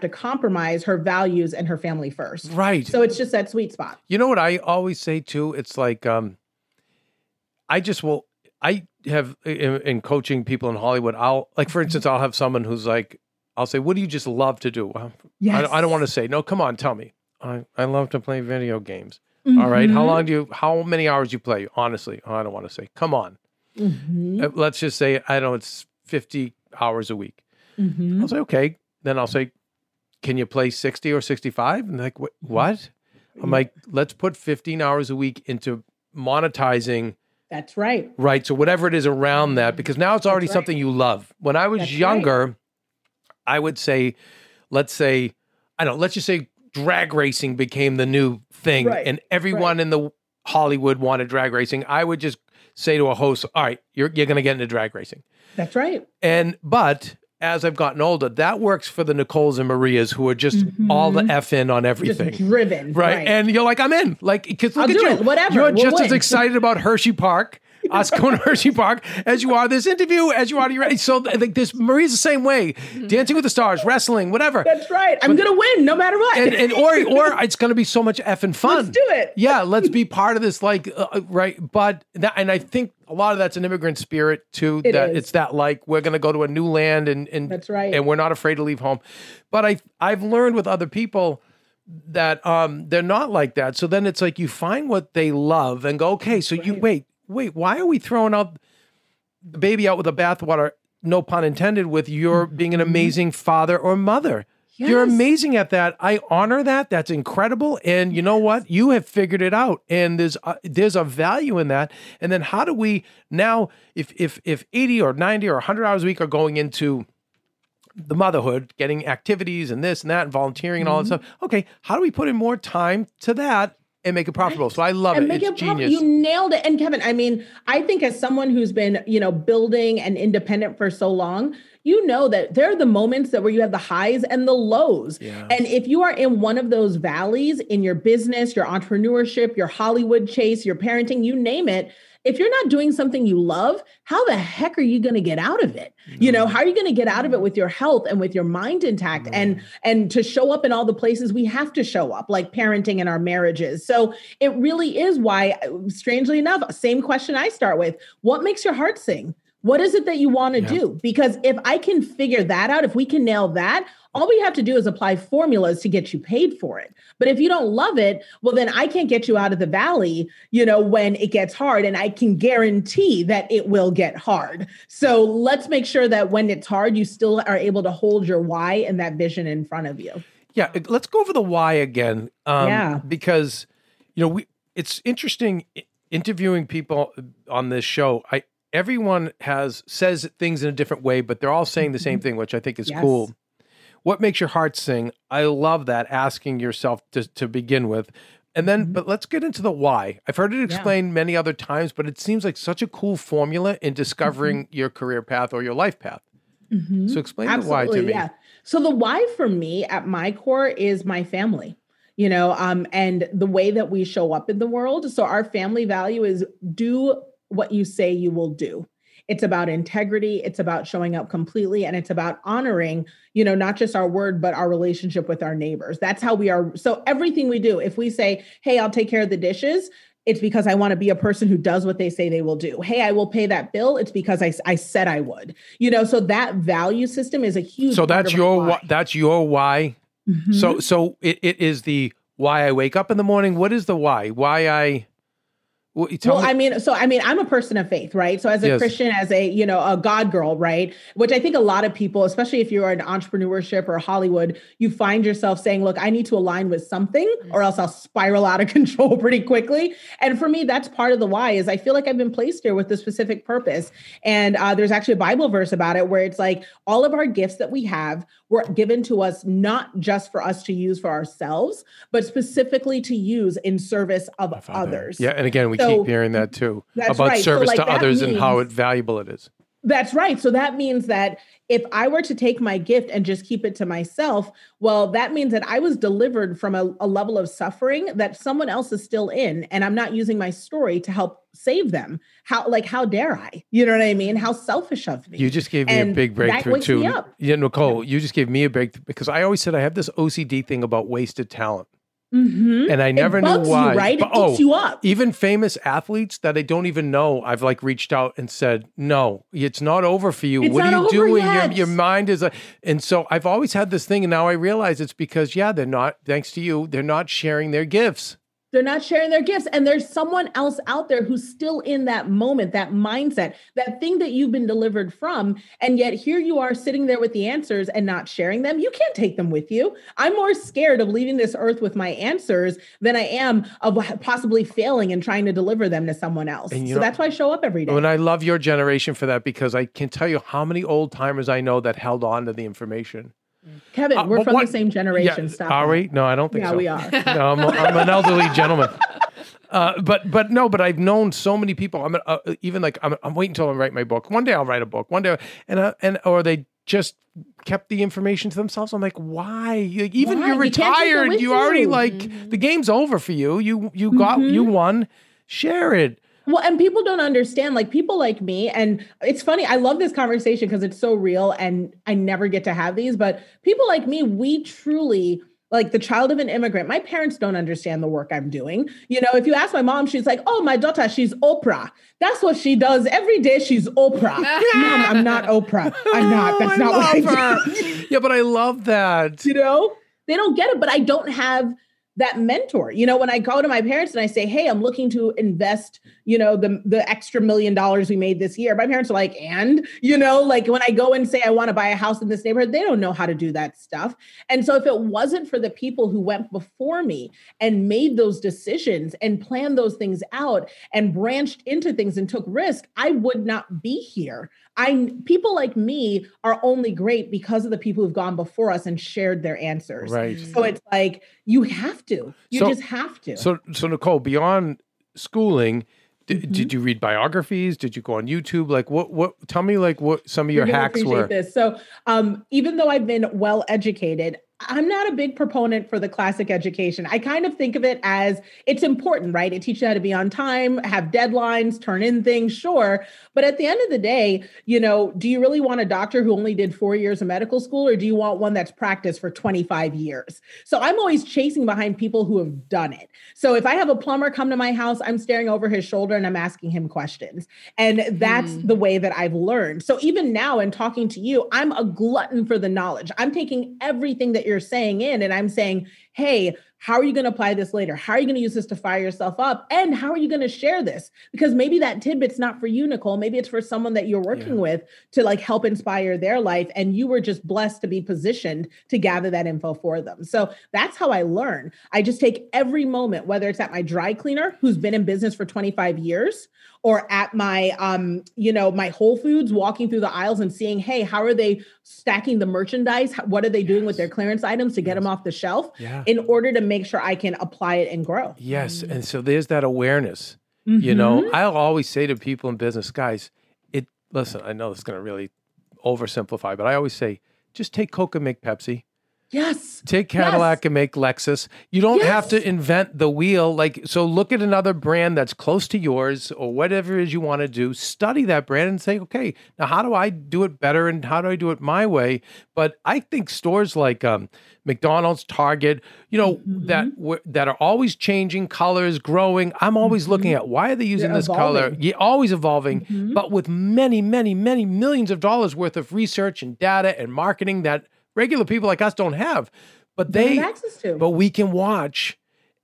[0.00, 2.50] to compromise her values and her family first.
[2.52, 2.86] Right.
[2.86, 4.00] So it's just that sweet spot.
[4.08, 5.54] You know what I always say too?
[5.54, 6.36] It's like um
[7.68, 8.26] I just will.
[8.62, 11.14] I have in, in coaching people in Hollywood.
[11.14, 13.20] I'll like, for instance, I'll have someone who's like,
[13.56, 15.12] I'll say, "What do you just love to do?" Well,
[15.50, 16.26] I, I don't want to say.
[16.28, 17.12] No, come on, tell me.
[17.40, 19.20] I I love to play video games.
[19.46, 19.88] All right.
[19.88, 20.48] How long do you?
[20.52, 21.68] How many hours do you play?
[21.76, 22.88] Honestly, oh, I don't want to say.
[22.94, 23.38] Come on.
[23.78, 24.42] Mhm.
[24.44, 27.42] Uh, Let's just say I don't know it's fifty hours a week.
[27.78, 28.20] Mhm.
[28.20, 28.76] I'll say okay.
[29.04, 29.52] Then I'll say,
[30.22, 31.88] can you play sixty or sixty-five?
[31.88, 32.52] And they're like, Mm-hmm.
[32.52, 32.90] What?
[33.42, 35.84] I'm like, let's put fifteen hours a week into
[36.16, 37.14] monetizing.
[37.50, 38.10] That's right.
[38.18, 38.46] Right.
[38.46, 40.52] So whatever it is around that, because now it's already right.
[40.52, 41.32] something you love.
[41.38, 41.98] When I was That's right.
[41.98, 42.56] younger,
[43.46, 44.16] I would say,
[44.70, 45.32] let's say,
[45.78, 49.90] I don't let's just say drag racing became the new thing Right, and everyone in
[49.90, 50.10] the
[50.46, 51.84] Hollywood wanted drag racing.
[51.86, 52.38] I would just
[52.74, 55.22] say to a host, all right, you're, you're going to get into drag racing.
[55.56, 56.06] That's right.
[56.22, 60.34] And, but as I've gotten older, that works for the Nicoles and Marias who are
[60.34, 62.04] just all the F in on Mm-hmm.
[62.04, 62.48] Just everything.
[62.48, 62.92] driven.
[62.92, 63.26] Right.
[63.26, 64.16] And you're like, I'm in.
[64.20, 65.12] Like, because look I'll at do you.
[65.12, 65.24] it.
[65.24, 65.54] Whatever.
[65.54, 69.54] You're We'll just as excited about Hershey Park, us going to Hershey Park, as you
[69.54, 70.96] are this interview, as you are your.
[70.96, 72.74] So, like, this Marie's the same way.
[73.06, 74.64] Dancing with the Stars, wrestling, whatever.
[74.64, 75.18] That's right.
[75.22, 76.38] I'm gonna win no matter what.
[76.38, 78.76] And, and or or it's going to be so much effing fun.
[78.76, 79.32] Let's do it.
[79.36, 80.62] Yeah, let's be part of this.
[80.62, 81.56] Like, uh, right?
[81.72, 84.82] But that, and I think a lot of that's an immigrant spirit too.
[84.84, 85.16] It that is.
[85.16, 87.94] it's that like we're going to go to a new land and and That's right.
[87.94, 89.00] and we're not afraid to leave home.
[89.50, 91.42] But I I've learned with other people
[92.08, 93.76] that um they're not like that.
[93.76, 97.06] So then it's like you find what they love and go, okay, so you wait,
[97.28, 98.58] wait, why are we throwing out
[99.42, 100.72] the baby out with the bathwater?
[101.02, 101.86] No pun intended.
[101.86, 104.46] With your being an amazing father or mother.
[104.80, 105.14] You're Mm-hmm.
[105.14, 105.96] Amazing at that.
[105.98, 106.88] I honor that.
[106.88, 107.80] That's incredible.
[107.84, 108.70] And you know what?
[108.70, 109.82] You have figured it out.
[109.88, 111.90] And there's a, there's a value in that.
[112.20, 116.04] And then how do we now if if if 80 or 90 or 100 hours
[116.04, 117.06] a week are going into
[117.96, 121.08] the motherhood, getting activities and this and that and volunteering and all Mm-hmm.
[121.10, 121.36] that stuff.
[121.42, 124.70] Okay, how do we put in more time to that and make it profitable?
[124.70, 125.28] So I love and it.
[125.28, 125.90] make It's it genius.
[125.90, 126.64] You nailed it.
[126.64, 130.78] And Kevin, I mean, I think as someone who's been, you know, building and independent
[130.78, 133.78] for so long, you know that there are the moments that where you have the
[133.78, 135.18] highs and the lows.
[135.20, 135.46] Yeah.
[135.50, 139.68] And if you are in one of those valleys in your business, your entrepreneurship, your
[139.68, 141.92] Hollywood chase, your parenting, you name it,
[142.24, 145.38] if you're not doing something you love, how the heck are you going to get
[145.38, 145.94] out of it?
[146.18, 146.50] You know, mm.
[146.50, 148.44] how are you going to get out of it with your health and with your
[148.44, 149.30] mind intact mm.
[149.32, 152.52] and and to show up in all the places we have to show up, like
[152.52, 153.86] parenting and our marriages.
[153.86, 158.74] So it really is why, strangely enough, same question I start with: What makes your
[158.74, 159.34] heart sing?
[159.68, 160.98] What is it that you want to do?
[161.02, 164.54] Because if I can figure that out, if we can nail that, all we have
[164.54, 166.94] to do is apply formulas to get you paid for it.
[167.18, 169.66] But if you don't love it, well, then I can't get you out of the
[169.66, 171.84] valley, you know, when it gets hard.
[171.84, 174.66] And I can guarantee that it will get hard.
[174.88, 178.40] So let's make sure that when it's hard, you still are able to hold your
[178.40, 180.24] why and that vision in front of you.
[180.54, 182.30] Yeah, let's go over the why again.
[182.46, 183.00] Um, Yeah.
[183.06, 183.66] because
[184.14, 185.66] you know we it's interesting
[186.10, 187.12] interviewing people
[187.50, 188.22] on this show.
[188.32, 192.18] I everyone has says things in a different way, but they're all saying the same
[192.18, 192.22] mm-hmm.
[192.22, 193.00] thing, which I think is Yes.
[193.00, 193.34] cool.
[194.02, 195.12] What makes your heart sing?
[195.30, 198.10] I love that asking yourself to to begin with.
[198.54, 198.92] And then, mm-hmm.
[198.92, 200.18] but let's get into the why.
[200.26, 203.78] I've heard it explained many other times, but it seems like such a cool formula
[203.82, 203.94] in mm-hmm.
[203.94, 206.22] discovering your career path or your life path.
[207.08, 208.10] So explain the why to me.
[208.10, 208.28] Yeah.
[208.62, 211.76] So the why for me at my core is my family.
[212.16, 215.10] You know, um, and the way that we show up in the world.
[215.10, 218.86] So our family value is do what you say you will do.
[219.26, 223.76] It's about integrity, it's about showing up completely, and it's about honoring, you know, not
[223.76, 225.98] just our word, but our relationship with our neighbors.
[225.98, 226.74] That's how we are.
[226.76, 229.90] So everything we do, if we say, hey, I'll take care of the dishes,
[230.24, 232.56] it's because I want to be a person who does what they say they will
[232.56, 232.80] do.
[232.80, 233.96] Hey, I will pay that bill.
[233.96, 235.54] It's because I, I said I would.
[235.78, 237.96] You know, so that value system is a huge.
[237.96, 238.80] So that's your why.
[238.84, 239.96] that's your why.
[240.28, 240.54] Mhm.
[240.54, 243.56] So so it, it is the why I wake up in the morning.
[243.56, 244.28] What is the why?
[244.28, 245.06] Why I
[245.98, 248.14] well, you tell well, me, I mean, so I mean, I'm a person of faith,
[248.14, 248.40] right?
[248.40, 248.78] So as a Yes.
[248.78, 250.94] Christian, as a you know a God girl, right?
[251.16, 254.90] Which I think a lot of people, especially if you're in entrepreneurship or Hollywood, you
[254.90, 258.60] find yourself saying, "Look, I need to align with something, or else I'll spiral out
[258.60, 261.50] of control pretty quickly." And for me, that's part of the why.
[261.50, 263.90] Is I feel like I've been placed here with a specific purpose.
[264.22, 267.26] And uh, there's actually a Bible verse about it where it's like all of our
[267.26, 271.10] gifts that we have were given to us not just for us to use for
[271.10, 275.18] ourselves, but specifically to use in service of others.
[275.18, 277.36] Yeah, and again, we So- keep hearing that too about right.
[277.38, 279.50] So, service like, to others and how valuable it is.
[279.84, 280.40] That's right.
[280.40, 283.76] So that means that if I were to take my gift and just keep it
[283.76, 288.06] to myself, well, that means that I was delivered from a, a level of suffering
[288.16, 291.92] that someone else is still in, and I'm not using my story to help save
[291.92, 292.18] them.
[292.44, 293.64] How, like, how dare I?
[293.70, 294.34] You know what I mean?
[294.34, 295.38] How selfish of me.
[295.38, 297.22] You just gave me a big breakthrough too.
[297.38, 300.10] Yeah, Nicole, you just gave me a breakthrough because I always said I have this
[300.18, 301.86] OCD thing about wasted talent.
[302.34, 302.90] Mhm.
[302.90, 303.92] and I never knew why.
[303.92, 304.18] You, right?
[304.18, 305.00] But- it oh, you up.
[305.02, 309.44] even famous athletes that I don't even know, I've like reached out and said, "No,
[309.52, 310.62] it's not over for you.
[310.62, 311.44] It's what are you doing?
[311.44, 314.52] Your your mind is." A, and so I've always had this thing, and now I
[314.52, 316.16] realize it's because yeah, they're not.
[316.24, 318.36] Thanks to you, they're not sharing their gifts.
[318.72, 319.66] They're not sharing their gifts.
[319.72, 324.18] And there's someone else out there who's still in that moment, that mindset, that thing
[324.18, 325.56] that you've been delivered from.
[325.80, 328.78] And yet here you are sitting there with the answers and not sharing them.
[328.78, 329.96] You can't take them with you.
[330.18, 334.64] I'm more scared of leaving this earth with my answers than I am of possibly
[334.64, 336.72] failing and trying to deliver them to someone else.
[336.72, 337.94] So know- that's why I show up every day.
[337.94, 341.10] And I love your generation for that because I can tell you how many old
[341.12, 343.32] timers I know that held on to the information.
[343.92, 345.44] Kevin, Uh, we're from what- the same generation.
[345.46, 345.70] Yeah, Stop.
[345.70, 346.02] are it.
[346.02, 346.08] we?
[346.12, 346.78] No, I don't think so.
[346.78, 347.08] Yeah, so.
[347.10, 347.24] we are.
[347.36, 348.88] No, I'm, I'm an elderly gentleman.
[349.70, 352.02] Uh, but but no, but I've known so many people.
[352.02, 354.30] I'm uh, even like I'm, I'm waiting until I write my book.
[354.30, 355.10] One day I'll write a book.
[355.10, 355.36] One day,
[355.68, 357.16] and uh, and or they just
[357.66, 358.94] kept the information to themselves.
[358.94, 359.74] I'm like, why?
[359.74, 360.46] You- Even Why?
[360.54, 361.28] you're You can't take it retired.
[361.28, 361.88] with You already you.
[361.88, 363.58] like the game's over for you.
[363.58, 365.06] You you got you won.
[365.46, 366.18] Share it.
[366.48, 369.64] Well, and people don't understand, like people like me, and it's funny.
[369.66, 373.16] I love this conversation because it's so real, and I never get to have these.
[373.16, 376.88] But people like me, we truly like the child of an immigrant.
[376.88, 378.88] My parents don't understand the work I'm doing.
[379.08, 381.90] You know, if you ask my mom, she's like, "Oh, my daughter, she's Oprah.
[382.20, 383.58] That's what she does every day.
[383.58, 384.38] She's Oprah."
[384.74, 385.94] mom, I'm not Oprah.
[386.14, 386.58] I'm not.
[386.58, 388.06] That's Oh, not what I do.
[388.10, 389.44] yeah, but I love that.
[389.44, 389.94] you know
[390.26, 391.72] they don't get it but i don't have
[392.18, 394.82] that mentor you know when i go to my parents and i say hey i'm
[394.82, 398.86] looking to invest you know the the extra million dollars we made this year my
[398.86, 401.72] parents are like and you know like when i go and say i want to
[401.72, 404.16] buy a house in this neighborhood they don't know how to do that stuff
[404.48, 408.40] and so if it wasn't for the people who went before me and made those
[408.40, 413.46] decisions and planned those things out and branched into things and took risk i would
[413.46, 418.12] not be here I people like me are only great because of the people who've
[418.12, 420.10] gone before us and shared their answers.
[420.10, 420.38] Right.
[420.38, 422.34] So it's like you have to.
[422.50, 423.36] You So- just have to.
[423.38, 424.82] So, so Nicole, beyond
[425.16, 425.86] schooling,
[426.26, 426.52] d- Mm-hmm.
[426.52, 427.78] did you read biographies?
[427.78, 428.68] Did you go on YouTube?
[428.68, 429.12] Like, what?
[429.12, 429.32] What?
[429.48, 431.26] Tell me, like, what some of your You're hacks appreciate were.
[431.26, 431.54] This.
[431.54, 436.08] So, um, even though I've been well educated, I'm not a big proponent for the
[436.08, 437.06] classic education.
[437.08, 439.52] I kind of think of it as it's important, right?
[439.52, 443.06] It teaches you how to be on time, have deadlines, turn in things, sure.
[443.34, 446.24] But at the end of the day, you know, do you really want a doctor
[446.24, 449.20] who only did four years of medical school, or do you want one that's practiced
[449.20, 450.40] for 25 years?
[450.64, 453.10] So I'm always chasing behind people who have done it.
[453.34, 456.16] So if I have a plumber come to my house, I'm staring over his shoulder
[456.16, 457.46] and I'm asking him questions.
[457.76, 458.66] And that's mm.
[458.66, 459.84] the way that I've learned.
[459.84, 463.12] So even now, in talking to you, I'm a glutton for the knowledge.
[463.18, 467.24] I'm taking everything that you're saying in and I'm saying, hey, how are you going
[467.24, 467.96] to apply this later?
[467.96, 469.66] How are you going to use this to fire yourself up?
[469.70, 471.10] And how are you going to share this?
[471.32, 473.16] Because maybe that tidbit's not for you, Nicole.
[473.16, 474.60] Maybe it's for someone that you're working Yeah.
[474.60, 476.68] with to like help inspire their life.
[476.76, 480.22] And you were just blessed to be positioned to gather that info for them.
[480.24, 481.72] So that's how I learn.
[481.92, 485.34] I just take every moment, whether it's at my dry cleaner, who's been in business
[485.34, 486.46] for 25 years,
[486.84, 490.78] or at my um you know my whole foods walking through the aisles and seeing
[490.78, 494.76] hey how are they stacking the merchandise what are they doing with their clearance items
[494.76, 496.04] to get them off the shelf Yeah.
[496.06, 499.46] in order to make sure i can apply it and grow Yes, and so there's
[499.48, 500.36] that awareness.
[500.66, 501.34] You know, Mm-hmm.
[501.34, 503.30] I'll always say to people in business, guys,
[503.72, 503.86] it.
[504.12, 505.30] Listen, I know this is going to really
[505.82, 507.20] oversimplify, but I always say,
[507.54, 508.84] just take Coke and make Pepsi.
[509.30, 511.48] Yes Take Cadillac and make Lexus.
[511.70, 513.54] You don't have to invent the wheel.
[513.54, 517.20] Like, so look at another brand that's close to yours or whatever it is you
[517.22, 517.72] want to do.
[517.72, 521.22] Study that brand and say, okay, now how do I do it better and how
[521.22, 522.20] do I do it my way?
[522.54, 524.28] But I think stores like um,
[524.66, 526.66] McDonald's, Target, you know, Mm-hmm.
[526.66, 529.52] that that are always changing colors, growing.
[529.60, 531.12] I'm always looking at why are they using Mm-hmm.
[531.14, 531.58] They're this color?
[531.68, 531.82] evolving.
[531.82, 533.14] Yeah, always evolving, Mm-hmm.
[533.14, 537.62] but with many, many, many millions of dollars worth of research and data and marketing
[537.62, 537.86] that
[538.18, 539.50] regular people like us don't have.
[539.96, 540.96] But They they, have access to.
[540.98, 542.18] but we can watch.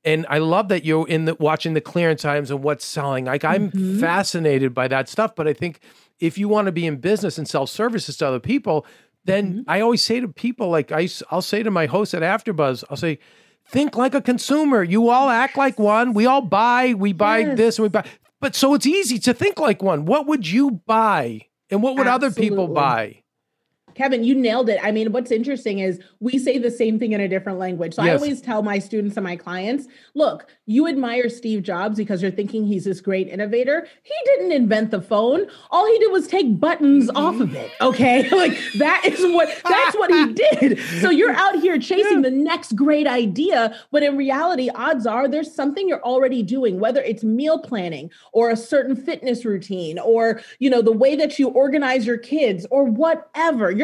[0.04, 3.24] And I love that you're in the watching the clearance items and what's selling.
[3.24, 4.00] Like I'm Mm-hmm.
[4.00, 5.34] fascinated by that stuff.
[5.34, 5.80] But I think
[6.20, 8.84] if you want to be in business and sell services to other people,
[9.24, 9.60] then Mm-hmm.
[9.74, 12.96] I always say to people, like I, I'll say to my host at AfterBuzz, I'll
[12.98, 13.18] say,
[13.66, 14.82] think like a consumer.
[14.84, 16.12] You all act like one.
[16.12, 16.92] We all buy.
[16.94, 17.56] We buy Yes.
[17.56, 18.04] this and we buy.
[18.40, 20.04] But so it's easy to think like one.
[20.04, 23.23] What would you buy, and what would other people buy?
[23.94, 24.78] Kevin, you nailed it.
[24.82, 27.94] I mean, what's interesting is we say the same thing in a different language.
[27.94, 32.22] So I always tell my students and my clients look, you admire Steve Jobs because
[32.22, 33.86] you're thinking he's this great innovator.
[34.02, 35.46] He didn't invent the phone.
[35.70, 37.70] All he did was take buttons off of it.
[37.80, 38.28] Okay.
[38.36, 40.78] like that is what that's what he did.
[41.00, 43.76] So you're out here chasing the next great idea.
[43.90, 48.50] But in reality, odds are there's something you're already doing, whether it's meal planning or
[48.50, 52.84] a certain fitness routine or, you know, the way that you organize your kids or
[52.84, 53.70] whatever.
[53.70, 53.83] You're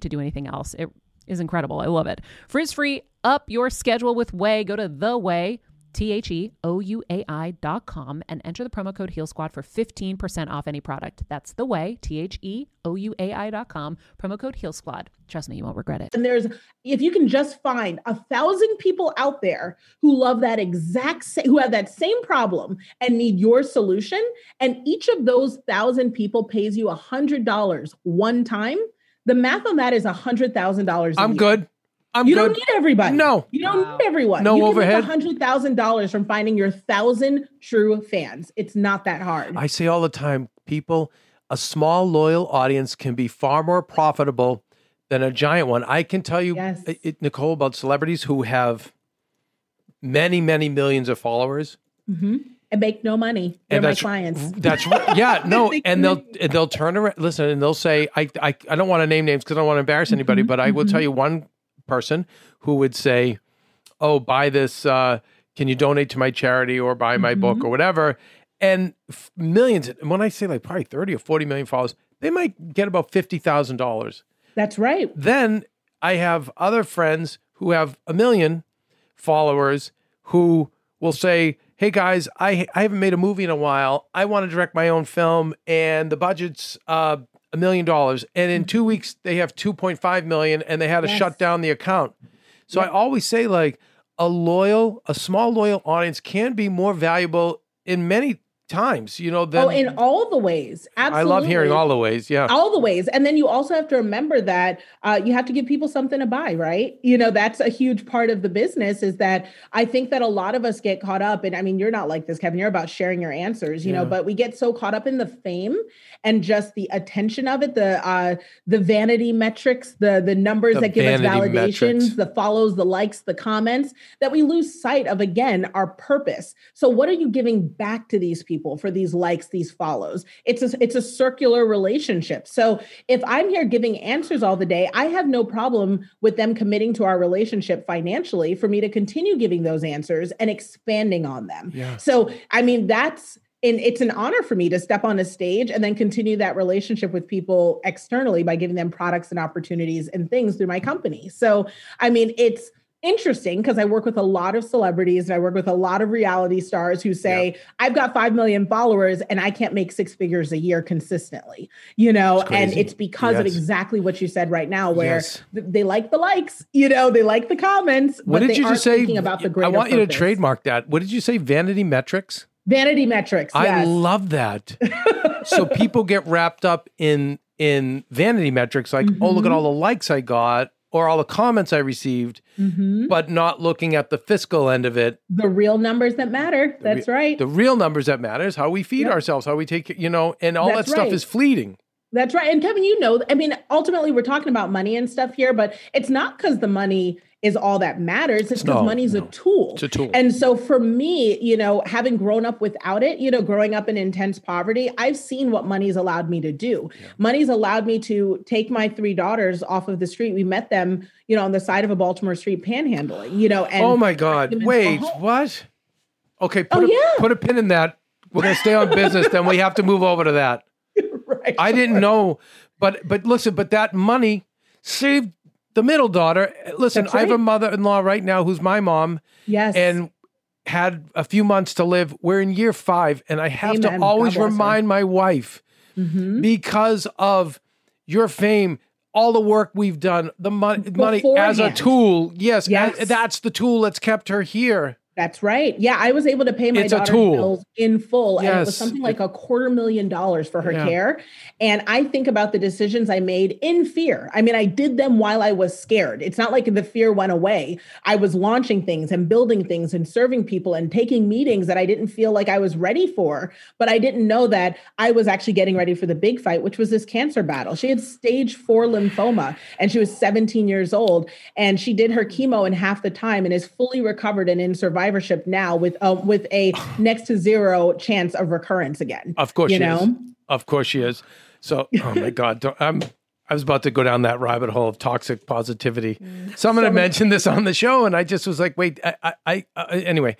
[0.01, 0.73] to do anything else.
[0.77, 0.89] It
[1.27, 1.79] is incredible.
[1.79, 2.21] I love it.
[2.47, 4.65] Frizz free, up your schedule with Ouai.
[4.65, 5.59] Go to the Ouai.
[5.93, 9.27] T H E O U A I dot com and enter the promo code Heal
[9.27, 11.23] Squad for 15% off any product.
[11.27, 14.73] That's the Ouai, T H E O U A I dot com, promo code Heal
[14.73, 15.09] Squad.
[15.27, 16.09] Trust me, you won't regret it.
[16.13, 16.47] And there's,
[16.83, 21.45] if you can just find a thousand people out there who love that exact same,
[21.45, 24.21] who have that same problem and need your solution,
[24.59, 28.77] and each of those thousand people pays you a hundred dollars one time,
[29.25, 31.15] the math on that is a hundred thousand dollars.
[31.17, 31.67] I'm good.
[32.13, 32.41] I'm you good.
[32.47, 33.15] don't need everybody.
[33.15, 33.47] No.
[33.51, 34.43] you don't need everyone.
[34.43, 34.95] No you overhead.
[34.95, 38.51] Make hundred thousand dollars from finding your thousand true fans.
[38.55, 39.55] It's not that hard.
[39.55, 41.11] I say all the time, people,
[41.49, 44.63] a small loyal audience can be far more profitable
[45.09, 45.83] than a giant one.
[45.85, 46.81] I can tell you, Yes.
[46.85, 48.91] it- it- Nicole, about celebrities who have
[50.01, 51.77] many, many millions of followers.
[52.09, 52.37] Mm-hmm.
[52.71, 53.59] And make no money.
[53.69, 54.51] They're And my clients.
[54.57, 55.17] That's right.
[55.17, 57.15] Yeah, no, and they'll and they'll turn around.
[57.17, 59.67] Listen, and they'll say, I, I, I don't want to name names because I don't
[59.67, 60.91] want to embarrass mm-hmm, anybody, but I will mm-hmm.
[60.91, 61.47] tell you one
[61.87, 62.25] person
[62.59, 63.39] who would say,
[63.99, 64.85] "Oh, buy this.
[64.85, 65.19] Uh,
[65.55, 67.67] can you donate to my charity or buy my book mm-hmm.
[67.67, 68.17] or whatever?"
[68.61, 69.89] And f- millions.
[69.89, 73.11] And when I say like probably thirty or forty million followers, they might get about
[73.11, 74.23] fifty thousand dollars.
[74.55, 75.11] That's right.
[75.15, 75.65] Then
[76.01, 78.63] I have other friends who have a million
[79.15, 79.91] followers
[80.23, 84.07] who will say, "Hey guys, I I haven't made a movie in a while.
[84.13, 87.17] I want to direct my own film, and the budget's uh,
[87.51, 88.23] a million dollars.
[88.35, 91.17] And in two weeks, they have two point five million, and they had to Yes.
[91.17, 92.13] shut down the account.
[92.67, 93.79] So I always say, like,
[94.19, 98.41] a loyal, a small loyal audience can be more valuable in many
[98.71, 99.19] times.
[99.19, 100.87] You know, than oh, in all the ways.
[100.97, 101.19] Absolutely.
[101.19, 102.29] I love hearing all the ways.
[102.31, 102.47] Yeah.
[102.49, 105.53] all the ways and then you also have to remember that uh, you have to
[105.53, 109.03] give people something to buy right you know that's a huge part of the business
[109.03, 111.79] is that i think that a lot of us get caught up and i mean
[111.79, 114.57] you're not like this kevin you're about sharing your answers you know but we get
[114.57, 115.75] so caught up in the fame
[116.23, 118.35] and just the attention of it the uh
[118.67, 122.15] the vanity metrics the the numbers The that give us validations metrics.
[122.15, 126.87] the follows the likes the comments that we lose sight of again our purpose so
[126.87, 130.83] what are you giving back to these people for these likes these follows it's a
[130.83, 135.27] it's a circular relationship so if i'm here giving answers all the day i have
[135.27, 139.83] no problem with them committing to our relationship financially for me to continue giving those
[139.83, 141.97] answers and expanding on them Yeah.
[141.97, 145.69] so i mean that's and it's an honor for me to step on a stage
[145.69, 150.29] and then continue that relationship with people externally by giving them products and opportunities and
[150.29, 151.29] things through my company.
[151.29, 151.67] So,
[151.99, 155.53] I mean, it's interesting because I work with a lot of celebrities and I work
[155.53, 159.51] with a lot of reality stars who say, I've got 5 million followers and I
[159.51, 163.99] can't make six figures a year consistently, you know, It's and it's because of exactly
[163.99, 165.41] what you said right now, where Yes.
[165.53, 168.63] th- they like the likes, you know, they like the comments, What but did you
[168.63, 169.03] just say?
[169.15, 170.87] about the I want you to trademark that.
[170.87, 171.37] What did you say?
[171.37, 172.45] Vanity metrics.
[172.67, 173.53] vanity metrics.
[173.55, 173.87] I yes.
[173.87, 174.77] love that.
[175.45, 179.53] so people get wrapped up in in vanity metrics, like, oh, look at mm-hmm.
[179.53, 183.07] all the likes I got or all the comments I received, Mhm.
[183.07, 185.19] but not looking at the fiscal end of it.
[185.29, 186.77] the real numbers that matter.
[186.81, 187.37] That's right.
[187.37, 189.11] The real numbers that matter is how we feed Yep.
[189.11, 191.13] ourselves, how we take, you know, and all That's that stuff right.
[191.13, 191.77] is fleeting.
[192.13, 192.51] That's right.
[192.51, 195.73] And Kevin, you know, I mean, ultimately we're talking about money and stuff here, but
[195.93, 198.51] it's not because the money is all that matters.
[198.51, 199.71] It's because No, money's a tool.
[199.73, 200.11] It's a tool.
[200.13, 203.89] And so for me, you know, having grown up without it, you know, growing up
[203.89, 206.89] in intense poverty, I've seen what money's allowed me to do.
[207.17, 210.33] Money's allowed me to take my three daughters off of the street.
[210.35, 213.65] We met them, you know, on the side of a Baltimore street panhandling, you know,
[213.65, 214.51] and oh my God.
[214.51, 215.65] them into a Wait, what?
[216.41, 217.13] Okay, oh, put, Oh, a, yeah.
[217.17, 217.97] put a pin in that.
[218.31, 220.63] We're going to stay on business, then we have to move over to that.
[221.25, 221.55] right.
[221.59, 222.39] I didn't know,
[222.79, 224.45] but but listen, but that money
[224.81, 225.31] saved
[225.73, 226.53] the middle daughter.
[226.77, 229.75] Listen, That's I have a mother-in-law right now who's my mom yes.
[229.75, 230.09] and
[230.65, 232.15] had a few months to live.
[232.21, 233.99] We're in year five, and I have Amen.
[233.99, 234.51] to always bless her.
[234.51, 235.63] remind my wife
[235.97, 236.41] Mhm.
[236.41, 237.59] because of
[238.05, 238.79] your fame.
[239.13, 242.31] All the work we've done, the money, money as a tool.
[242.37, 242.97] Yes, Yes.
[242.97, 244.99] and that's the tool that's kept her here.
[245.21, 245.79] That's right.
[245.79, 248.75] Yeah, I was able to pay my It's daughter's bills in full, and it was
[248.75, 250.87] something like a quarter million dollars for her Yeah.
[250.87, 251.19] care.
[251.59, 254.31] And I think about the decisions I made in fear.
[254.33, 256.23] I mean, I did them while I was scared.
[256.23, 257.77] It's not like the fear went away.
[258.03, 261.85] I was launching things and building things and serving people and taking meetings that I
[261.85, 263.53] didn't feel like I was ready for.
[263.77, 266.79] But I didn't know that I was actually getting ready for the big fight, which
[266.79, 267.75] was this cancer battle.
[267.75, 272.25] She had stage four lymphoma, and she was 17 years old, and she did her
[272.25, 274.73] chemo in half the time and is fully recovered and in
[275.11, 279.33] survivorship now with uh, with a next to zero chance of recurrence again.
[279.37, 279.99] Of course you she know.
[279.99, 280.09] is.
[280.49, 281.23] Of course she is.
[281.59, 283.01] So, oh my God, don't, I'm.
[283.49, 286.17] I was about to go down that rabbit hole of toxic positivity.
[286.55, 289.33] Someone had mentioned this on the show, and I just was like, "Wait, I, I,
[289.45, 290.37] I uh, anyway."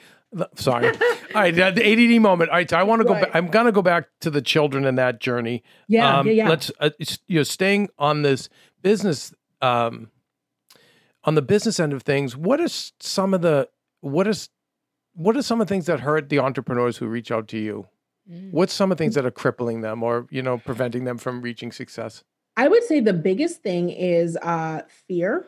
[0.55, 0.87] Sorry.
[1.35, 2.51] All right, the ADD moment.
[2.51, 3.13] All right, so I want to go.
[3.13, 3.23] Right.
[3.23, 3.35] back.
[3.35, 5.61] I'm gonna go back to the children in that journey.
[5.89, 6.49] Yeah, yeah, yeah.
[6.49, 6.71] Let's.
[6.79, 6.91] Uh,
[7.27, 8.47] you know, staying on this
[8.81, 10.09] business, um,
[11.25, 12.37] on the business end of things.
[12.37, 13.67] What is some of the
[13.99, 14.49] what is
[15.13, 17.87] what are some of the things that hurt the entrepreneurs who reach out to you?
[18.51, 21.41] What's some of the things that are crippling them or, you know, preventing them from
[21.41, 22.23] reaching success?
[22.55, 25.47] I would say the biggest thing is uh, fear,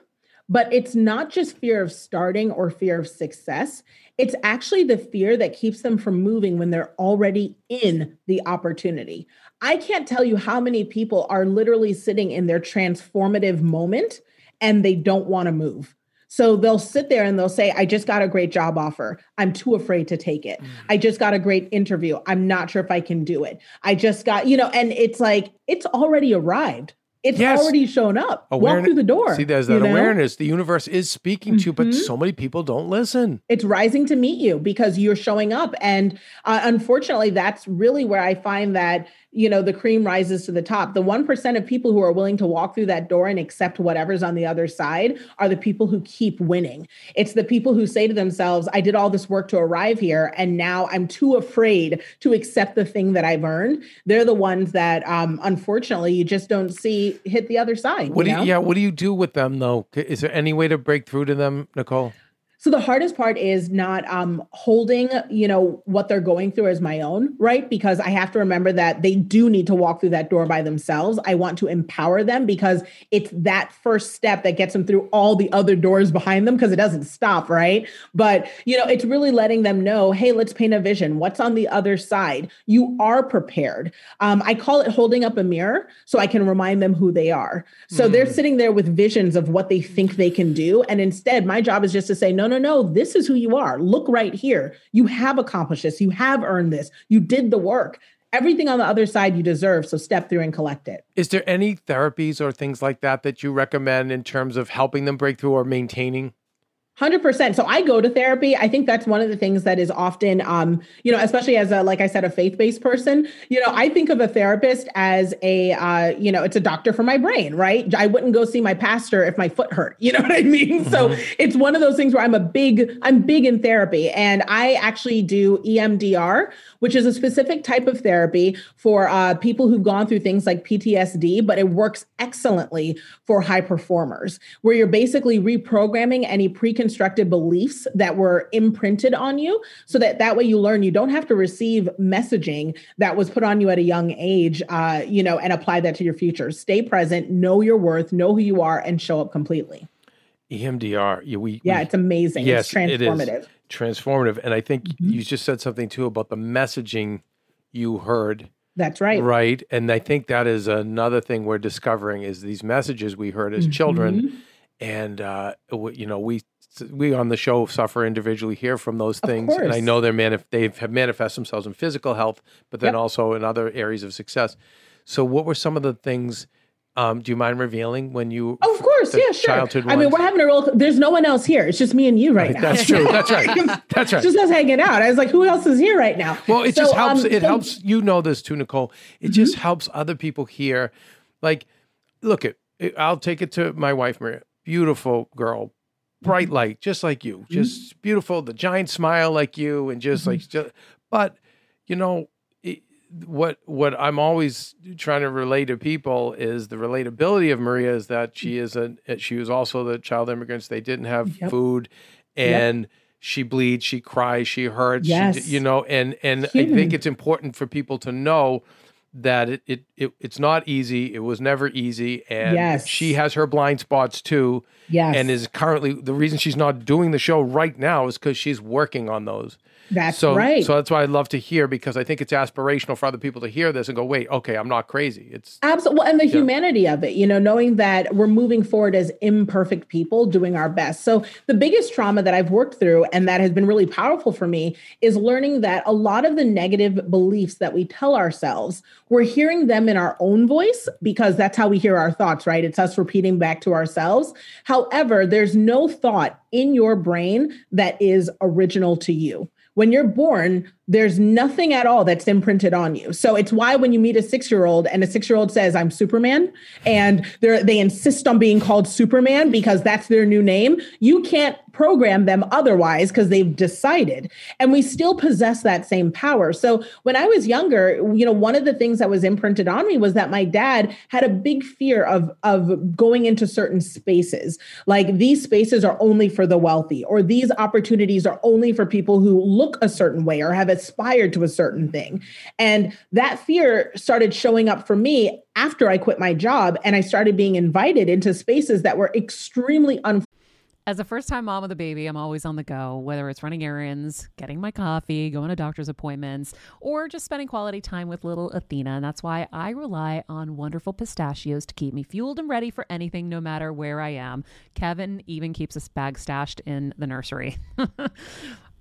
[0.49, 3.83] but it's not just fear of starting or fear of success.
[4.17, 9.27] It's actually the fear that keeps them from moving when they're already in the opportunity.
[9.61, 14.19] I can't tell you how many people are literally sitting in their transformative moment
[14.59, 15.95] and they don't want to move.
[16.33, 19.19] So they'll sit there and they'll say, I just got a great job offer.
[19.37, 20.59] I'm too afraid to take it.
[20.89, 22.17] I just got a great interview.
[22.25, 23.59] I'm not sure if I can do it.
[23.83, 26.95] I just got, you know, and it's like, it's already arrived.
[27.21, 27.61] It's Yes.
[27.61, 28.47] already shown up.
[28.51, 29.35] Walk through the door.
[29.35, 29.91] See, there's you that know?
[29.91, 31.93] awareness the universe is speaking to, but Mhm.
[31.93, 33.39] so many people don't listen.
[33.47, 35.75] It's rising to meet you because you're showing up.
[35.81, 40.51] And uh, unfortunately, that's really where I find that, you know, the cream rises to
[40.51, 40.93] the top.
[40.93, 44.21] The 1% of people who are willing to walk through that door and accept whatever's
[44.21, 46.87] on the other side are the people who keep winning.
[47.15, 50.33] It's the people who say to themselves, I did all this work to arrive here,
[50.37, 53.83] and now I'm too afraid to accept the thing that I've earned.
[54.05, 58.11] They're the ones that, um, unfortunately, you just don't see hit the other side.
[58.11, 59.87] What do you you, yeah, what do you do with them though?
[59.93, 62.13] Is there any way to break through to them, Nicole?
[62.63, 66.79] So the hardest part is not um, holding, you know, what they're going through as
[66.79, 67.69] my own, right?
[67.69, 70.61] Because I have to remember that they do need to walk through that door by
[70.61, 71.19] themselves.
[71.25, 75.35] I want to empower them because it's that first step that gets them through all
[75.35, 77.85] the other doors behind them because it doesn't stop, right?
[78.15, 81.19] But, you know, it's really letting them know, hey, let's paint a vision.
[81.19, 82.49] What's on the other side?
[82.65, 83.91] You are prepared.
[84.21, 87.29] Um, I call it holding up a mirror so I can remind them who they
[87.29, 87.65] are.
[87.89, 90.83] So they're sitting there with visions of what they think they can do.
[90.83, 93.35] And instead, my job is just to say, no, no, no, no, this is who
[93.35, 93.79] you are.
[93.79, 94.75] Look right here.
[94.91, 96.01] You have accomplished this.
[96.01, 96.89] You have earned this.
[97.09, 97.99] You did the work.
[98.31, 99.85] Everything on the other side you deserve.
[99.85, 101.05] So step through and collect it.
[101.15, 105.05] Is there any therapies or things like that that you recommend in terms of helping
[105.05, 106.33] them break through or maintaining?
[106.99, 107.55] 100%.
[107.55, 108.55] So I go to therapy.
[108.55, 111.71] I think that's one of the things that is often, um, you know, especially as
[111.71, 114.87] a, like I said, a faith based person, you know, I think of a therapist
[114.93, 117.91] as a, uh, you know, it's a doctor for my brain, right?
[117.95, 119.95] I wouldn't go see my pastor if my foot hurt.
[119.99, 120.85] You know what I mean?
[120.85, 124.11] So it's one of those things where I'm a big, I'm big in therapy.
[124.11, 129.67] And I actually do EMDR, which is a specific type of therapy for uh, people
[129.67, 134.85] who've gone through things like PTSD, but it works excellently for high performers, where you're
[134.85, 136.47] basically reprogramming any
[136.87, 141.09] pre-constructed beliefs that were imprinted on you, so that that way you learn you don't
[141.09, 145.23] have to receive messaging that was put on you at a young age, uh, you
[145.23, 146.51] know, and apply that to your future.
[146.51, 149.87] Stay present, know your worth, know who you are, and show up completely.
[150.51, 151.21] EMDR.
[151.25, 152.45] Yeah, we, Yeah, we- it's amazing.
[152.45, 153.07] yes, it's it is.
[153.07, 153.47] transformative.
[153.69, 154.39] transformative.
[154.43, 155.09] And I think Mm-hmm.
[155.09, 157.21] you just said something too about the messaging
[157.71, 159.21] you heard, That's right.
[159.23, 159.63] right?
[159.71, 163.63] And I think that is another thing we're discovering is these messages we heard as
[163.63, 163.71] Mm-hmm.
[163.71, 164.41] children,
[164.79, 165.53] and uh,
[165.93, 166.41] you know we
[166.91, 170.45] we on the show suffer individually here from those things, and I know they're manif-
[170.49, 172.99] they have manifest themselves in physical health, but then Yep.
[172.99, 174.57] also in other areas of success.
[175.05, 176.47] So, what were some of the things?
[176.95, 178.59] Um, do you mind revealing when you?
[178.61, 179.55] Of course, yeah, sure.
[179.55, 180.69] childhood I mean, we're having a real.
[180.75, 181.65] There's no one else here.
[181.65, 182.61] It's just me and you right, now.
[182.61, 183.03] That's true.
[183.05, 183.47] That's right.
[183.89, 184.21] That's right.
[184.21, 185.01] just us hanging out.
[185.01, 186.37] I was like, who else is here right now?
[186.47, 187.21] Well, it So, just helps.
[187.21, 187.45] um, it so- Mm-hmm.
[187.47, 187.83] helps.
[187.83, 188.91] You know this too, Nicole.
[189.19, 190.91] It just helps other people hear.
[191.41, 191.65] Like,
[192.21, 192.57] look at.
[192.95, 194.43] I'll take it to my wife, Maria.
[194.63, 195.72] Beautiful girl,
[196.23, 196.53] bright Mm-hmm.
[196.55, 197.45] light, just like you.
[197.49, 198.41] Just beautiful.
[198.41, 200.39] The giant smile, like you, and just like.
[200.39, 200.49] Mm-hmm.
[200.49, 200.71] Just,
[201.11, 201.37] but
[201.87, 202.29] you know,
[202.63, 202.81] it,
[203.25, 208.07] what what I'm always trying to relay to people is the relatability of Maria is
[208.07, 210.67] that she is a she was also the child immigrants.
[210.67, 211.49] They didn't have Yep.
[211.51, 211.89] food,
[212.35, 212.87] and
[213.19, 215.47] she bleeds, she cries, she hurts, she, Yes.
[215.47, 216.75] you know, and and I Human.
[216.75, 218.63] think it's important for people to know
[219.13, 221.13] that it, it, it it's not easy.
[221.13, 222.87] It was never easy, and Yes.
[222.87, 224.63] she has her blind spots too.
[224.89, 225.15] Yes.
[225.15, 228.59] and is currently the reason she's not doing the show right now is because she's
[228.59, 229.57] working on those.
[229.91, 230.63] That's so, right.
[230.65, 233.41] So that's why I love to hear because I think it's aspirational for other people
[233.41, 235.29] to hear this and go, wait, okay, I'm not crazy.
[235.31, 235.99] It's Absolutely.
[235.99, 239.89] Well, and the humanity of it, you know, knowing that we're moving forward as imperfect
[239.89, 241.03] people doing our best.
[241.03, 244.47] So, the biggest trauma that I've worked through and that has been really powerful for
[244.47, 249.23] me is learning that a lot of the negative beliefs that we tell ourselves, we're
[249.23, 252.63] hearing them in our own voice because that's how we hear our thoughts, right?
[252.63, 254.33] It's us repeating back to ourselves.
[254.63, 260.71] However, there's no thought in your brain that is original to you when you're born,
[260.87, 263.13] there's nothing at all that's imprinted on you.
[263.13, 265.51] So it's why when you meet a six year old and a six year old
[265.51, 266.51] says, I'm Superman,
[266.85, 271.57] and they they insist on being called Superman because that's their new name, you can't
[271.73, 274.31] program them otherwise because they've decided.
[274.59, 276.53] And we still possess that same power.
[276.53, 279.87] So when I was younger, you know, one of the things that was imprinted on
[279.87, 284.59] me was that my dad had a big fear of, of going into certain spaces.
[284.85, 289.19] Like these spaces are only for the wealthy, or these opportunities are only for people
[289.19, 292.21] who look a certain way or have aspired to a certain thing.
[292.59, 297.01] And that fear started showing up for me after I quit my job and I
[297.01, 300.25] started being invited into spaces that were extremely un
[300.85, 303.41] As a first time mom with a baby, I'm always on the go, whether it's
[303.41, 308.25] running errands, getting my coffee, going to doctor's appointments, or just spending quality time with
[308.25, 308.91] little Athena.
[308.91, 312.85] And that's why I rely on wonderful pistachios to keep me fueled and ready for
[312.89, 314.43] anything, no matter where I am.
[314.73, 317.57] Kevin even keeps a bag stashed in the nursery.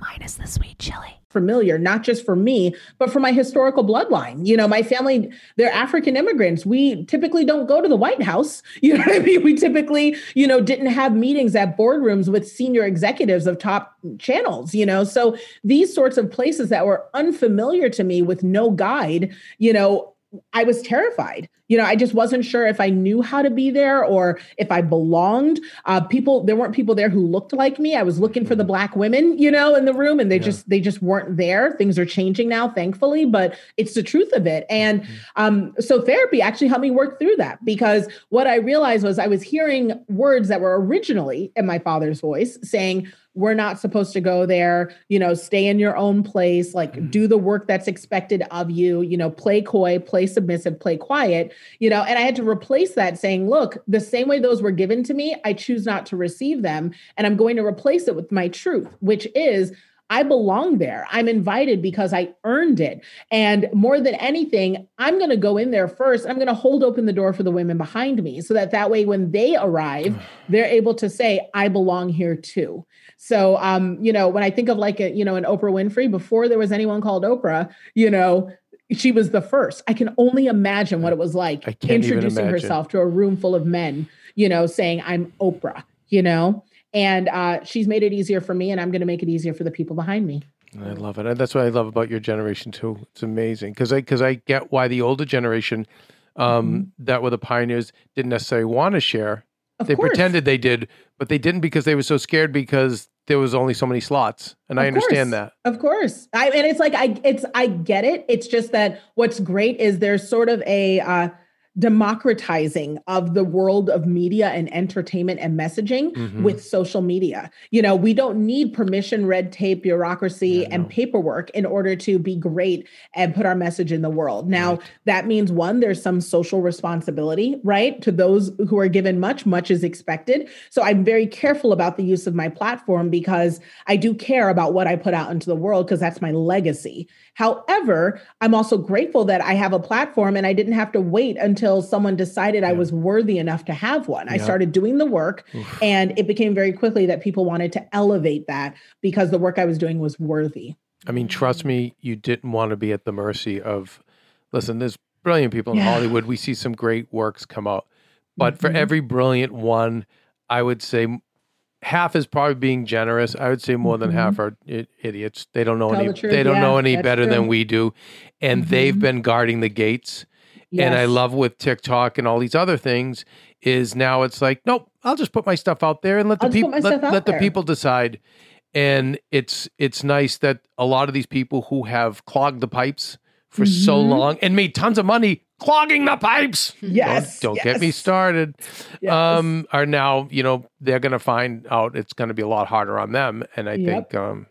[0.00, 1.20] minus the sweet chili.
[1.28, 4.46] familiar, not just for me, but for my historical bloodline.
[4.46, 6.64] You know, my family, they're African immigrants.
[6.64, 8.62] We typically don't go to the White House.
[8.80, 9.42] You know what I mean?
[9.42, 14.74] We typically, you know, didn't have meetings at boardrooms with senior executives of top channels,
[14.74, 15.04] you know.
[15.04, 20.14] So these sorts of places that were unfamiliar to me with no guide, you know,
[20.52, 21.48] I was terrified.
[21.68, 24.70] You know, I just wasn't sure if I knew how to be there or if
[24.70, 25.60] I belonged.
[25.84, 27.96] Uh, people, there weren't people there who looked like me.
[27.96, 30.68] I was looking for the black women, you know, in the room, and they just
[30.68, 31.72] they just weren't there.
[31.72, 34.66] Things are changing now, thankfully, but it's the truth of it.
[34.70, 35.06] And
[35.36, 39.26] um, so therapy actually helped me work through that because what I realized was I
[39.26, 44.20] was hearing words that were originally in my father's voice saying we're not supposed to
[44.20, 47.08] go there you know stay in your own place like mm-hmm.
[47.08, 51.52] do the work that's expected of you you know play coy play submissive play quiet
[51.78, 54.72] you know and i had to replace that saying look the same way those were
[54.72, 58.16] given to me i choose not to receive them and i'm going to replace it
[58.16, 59.72] with my truth which is
[60.08, 61.06] I belong there.
[61.10, 63.04] I'm invited because I earned it.
[63.30, 66.26] And more than anything, I'm going to go in there first.
[66.26, 68.90] I'm going to hold open the door for the women behind me so that that
[68.90, 70.16] way when they arrive,
[70.48, 72.86] they're able to say, I belong here too.
[73.16, 76.10] So, um, you know, when I think of like a, you know, an Oprah Winfrey,
[76.10, 78.52] before there was anyone called Oprah, you know,
[78.92, 79.82] she was the first.
[79.88, 83.06] I can only imagine what it was like I can't even introducing herself to a
[83.06, 86.62] room full of men, you know, saying, I'm Oprah, you know?
[86.96, 89.52] And uh, she's made it easier for me, and I'm going to make it easier
[89.52, 90.42] for the people behind me.
[90.82, 91.36] I love it.
[91.36, 92.98] That's what I love about your generation too.
[93.12, 95.86] It's amazing because I because I get why the older generation
[96.36, 99.44] um, that were the pioneers didn't necessarily want to share.
[99.78, 100.08] Of they course.
[100.08, 100.88] pretended they did,
[101.18, 104.56] but they didn't because they were so scared because there was only so many slots.
[104.70, 105.50] And I understand course.
[105.64, 105.70] that.
[105.70, 106.28] Of course.
[106.32, 108.24] I and it's like I it's I get it.
[108.28, 111.28] It's just that what's great is there's sort of a uh
[111.78, 116.42] democratizing of the world of media and entertainment and messaging Mhm.
[116.42, 117.50] with social media.
[117.70, 120.88] You know, we don't need permission, red tape, bureaucracy, Yeah, and no.
[120.88, 124.48] paperwork in order to be great and put our message in the world.
[124.48, 124.80] Now, Right.
[125.04, 128.00] that means one, there's some social responsibility, right?
[128.02, 130.48] To those who are given much, much is expected.
[130.70, 134.72] So I'm very careful about the use of my platform because I do care about
[134.72, 137.06] what I put out into the world because that's my legacy.
[137.36, 141.36] However, I'm also grateful that I have a platform and I didn't have to wait
[141.36, 144.26] until someone decided I was worthy enough to have one.
[144.30, 145.82] I started doing the work Oof.
[145.82, 149.66] and it became very quickly that people wanted to elevate that because the work I
[149.66, 150.76] was doing was worthy.
[151.06, 154.02] I mean, trust me, you didn't want to be at the mercy of.
[154.52, 155.92] Listen, there's brilliant people in Yeah.
[155.92, 156.24] Hollywood.
[156.24, 157.86] We see some great works come out,
[158.38, 158.76] but for Mhm.
[158.76, 160.06] every brilliant one,
[160.48, 161.06] I would say
[161.82, 163.36] half is probably being generous.
[163.36, 164.14] I would say more than Mhm.
[164.14, 165.46] half are idiots.
[165.52, 166.08] They don't know Tell any.
[166.12, 167.92] the They don't yeah, know any better than we do,
[168.40, 169.00] and they've Mhm.
[169.00, 170.26] been guarding the gates.
[170.78, 173.24] And I love with TikTok and all these other things
[173.62, 176.46] is now it's like, nope, I'll just put my stuff out there and let the
[176.46, 178.18] I'll put people let, let the people decide.
[178.74, 183.16] And it's it's nice that a lot of these people who have clogged the pipes
[183.48, 184.08] for so Mhm.
[184.08, 186.72] long and made tons of money clogging the pipes.
[186.82, 187.40] Yes.
[187.40, 188.54] Don't, don't get me started.
[189.00, 189.12] yes.
[189.12, 192.98] Um, are now, you know, they're gonna find out it's gonna be a lot harder
[192.98, 193.42] on them.
[193.56, 194.10] And I Yep.
[194.10, 194.46] think um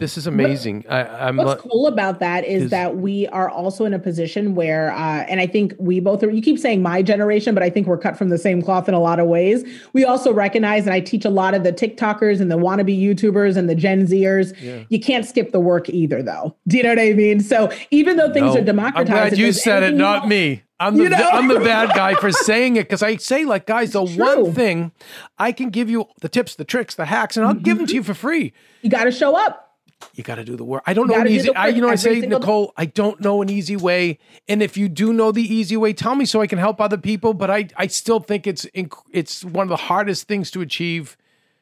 [0.00, 0.84] this is amazing.
[0.88, 4.54] I, I'm What's cool about that is, is- that we are also in a position
[4.56, 7.70] where, uh, and I think we both are, you keep saying my generation, but I
[7.70, 9.62] think we're cut from the same cloth in a lot of ways.
[9.92, 13.56] We also recognize, and I teach a lot of the TikTokers and the wannabe YouTubers
[13.56, 14.84] and the Gen Zers, Yeah.
[14.88, 16.56] you can't skip the work either, though.
[16.66, 17.40] Do you know what I mean?
[17.40, 18.60] So even though things No.
[18.60, 20.62] are democratized, I'm glad you said it, not want- me.
[20.82, 21.28] I'm the You know?
[21.30, 24.92] I'm the bad guy for saying it because I say like, guys, the one thing
[25.38, 27.94] I can give you the tips, the tricks, the hacks, and I'll give them to
[27.94, 28.54] you for free.
[28.80, 29.69] You got to show up.
[30.14, 30.82] You got to do the work.
[30.86, 31.54] I don't You know an easy.
[31.54, 32.44] I, you know, I say, single day.
[32.44, 32.72] Nicole.
[32.76, 34.18] I don't know an easy way.
[34.48, 36.96] And if you do know the easy way, tell me so I can help other
[36.98, 37.34] people.
[37.34, 41.16] But I, I still think it's inc- it's one of the hardest things to achieve,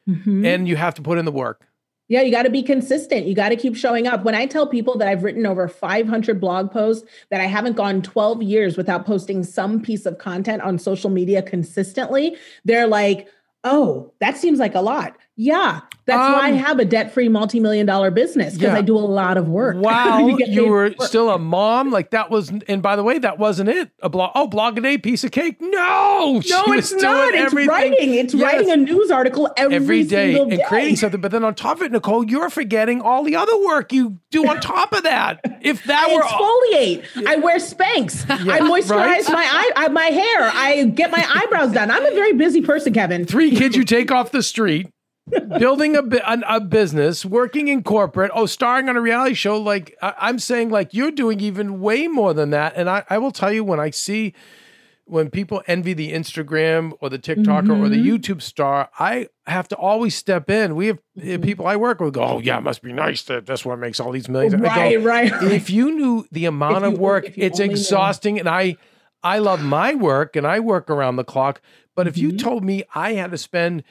[0.07, 0.45] Mhm.
[0.45, 1.65] and you have to put in the work.
[2.07, 3.27] Yeah, you got to be consistent.
[3.27, 4.23] You got to keep showing up.
[4.23, 8.01] When I tell people that I've written over 500 blog posts, that I haven't gone
[8.01, 12.35] 12 years without posting some piece of content on social media consistently,
[12.65, 13.27] they're like,
[13.63, 15.15] oh, that seems like a lot.
[15.41, 18.77] Yeah, that's why I Um, have a debt free multi million dollar business because yeah.
[18.77, 19.77] I do a lot of work.
[19.79, 21.01] Wow, You you were work.
[21.03, 21.91] still a mom.
[21.91, 23.89] Like that was, and by the way, that wasn't it.
[24.01, 24.31] A blog.
[24.35, 25.55] Oh, blog a day, piece of cake.
[25.61, 27.33] No, No, it's not.
[27.33, 27.69] It's everything.
[27.69, 28.13] writing.
[28.15, 28.43] It's Yes.
[28.43, 31.21] writing a news article every, every day single and creating something.
[31.21, 34.45] But then on top of it, Nicole, you're forgetting all the other work you do
[34.45, 35.39] on top of that.
[35.61, 37.27] If that I were exfoliate.
[37.27, 38.25] I wear Spanx.
[38.29, 39.29] I moisturize right?
[39.29, 40.51] my eye, uh, my hair.
[40.53, 41.89] I get my eyebrows done.
[41.91, 43.23] I'm a very busy person, Kevin.
[43.25, 44.89] three kids you take off the street,
[45.57, 49.57] building a, an- a business, working in corporate, oh, starring on a reality show.
[49.59, 52.73] Like I, I'm saying, like you're doing even way more than that.
[52.75, 54.33] And I, I will tell you when I see
[55.05, 58.07] when people envy the Instagram or the TikToker or the Mm-hmm.
[58.07, 60.75] YouTube star, I have to always step in.
[60.75, 61.41] We have uh, Mm-hmm.
[61.41, 63.99] people I work with go, oh yeah, it must be nice that that's what makes
[63.99, 64.53] all these millions.
[64.53, 65.51] I go, Right, right, right.
[65.51, 67.65] If you knew the amount If of work, if it's knew.
[67.73, 68.77] exhausting, and I,
[69.23, 71.59] I love my work and I work around the clock.
[71.95, 72.23] But if Mm-hmm.
[72.25, 73.83] you told me I had to spend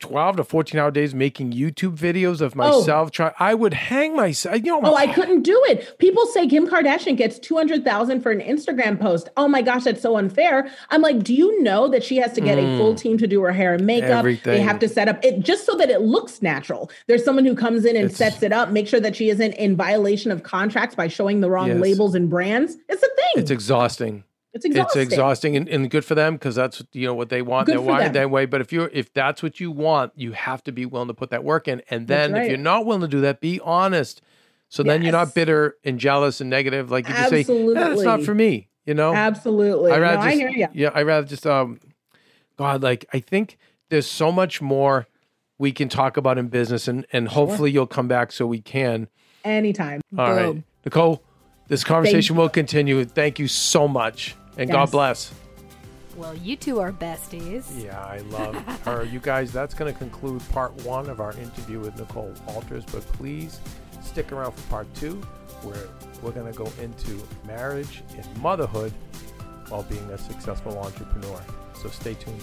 [0.00, 2.78] 12 to 14 hour days making YouTube videos of Oh.
[2.78, 4.56] myself, try, I would hang myself.
[4.56, 5.98] You know, Oh, I couldn't do it.
[5.98, 9.30] People say Kim Kardashian gets 200,000 for an Instagram post.
[9.38, 10.68] Oh my gosh, that's so unfair.
[10.90, 13.40] I'm like, do you know that she has to get a full team to do
[13.40, 14.24] her hair and makeup?
[14.44, 14.66] They Hmm.
[14.68, 16.90] Have to set up it just so that it looks natural.
[17.06, 19.52] There's someone who comes in and It's- sets it up, make sure that she isn't
[19.54, 21.78] in violation of contracts by showing the wrong Yes.
[21.80, 22.76] labels and brands.
[22.88, 23.16] It's a thing.
[23.42, 24.24] it's exhausting.
[24.56, 25.02] It's exhausting.
[25.02, 27.66] It's exhausting and, and good for them because that's you know what they want.
[27.66, 28.46] Good They're wired that way.
[28.46, 31.30] But if you're if that's what you want, you have to be willing to put
[31.30, 31.82] that work in.
[31.90, 34.22] And then if you're not willing to do that, be honest.
[34.68, 36.90] So then you're not bitter and jealous and negative.
[36.90, 38.68] Like you just say, "Eh, that's not for me.
[38.84, 39.92] You know, Absolutely.
[39.92, 40.68] I no, rather I just, hear you.
[40.72, 41.80] yeah, I rather just um,
[42.56, 45.06] God, like I think there's so much more
[45.58, 49.08] we can talk about in business, and and hopefully you'll come back so we can.
[49.44, 50.00] Anytime.
[50.16, 50.64] All right, Boom.
[50.84, 51.22] Nicole,
[51.68, 53.04] this conversation will continue.
[53.04, 55.32] Thank you so much, and God bless.
[56.16, 57.66] Well, you two are besties.
[57.82, 58.54] Yeah, I love
[58.84, 59.04] her.
[59.04, 62.84] You guys, that's going to conclude part one of our interview with Nicole Walters.
[62.86, 63.60] But please
[64.02, 65.16] stick around for part two,
[65.62, 65.88] where
[66.22, 68.92] we're going to go into marriage and motherhood
[69.68, 71.40] while being a successful entrepreneur.
[71.74, 72.42] So stay tuned.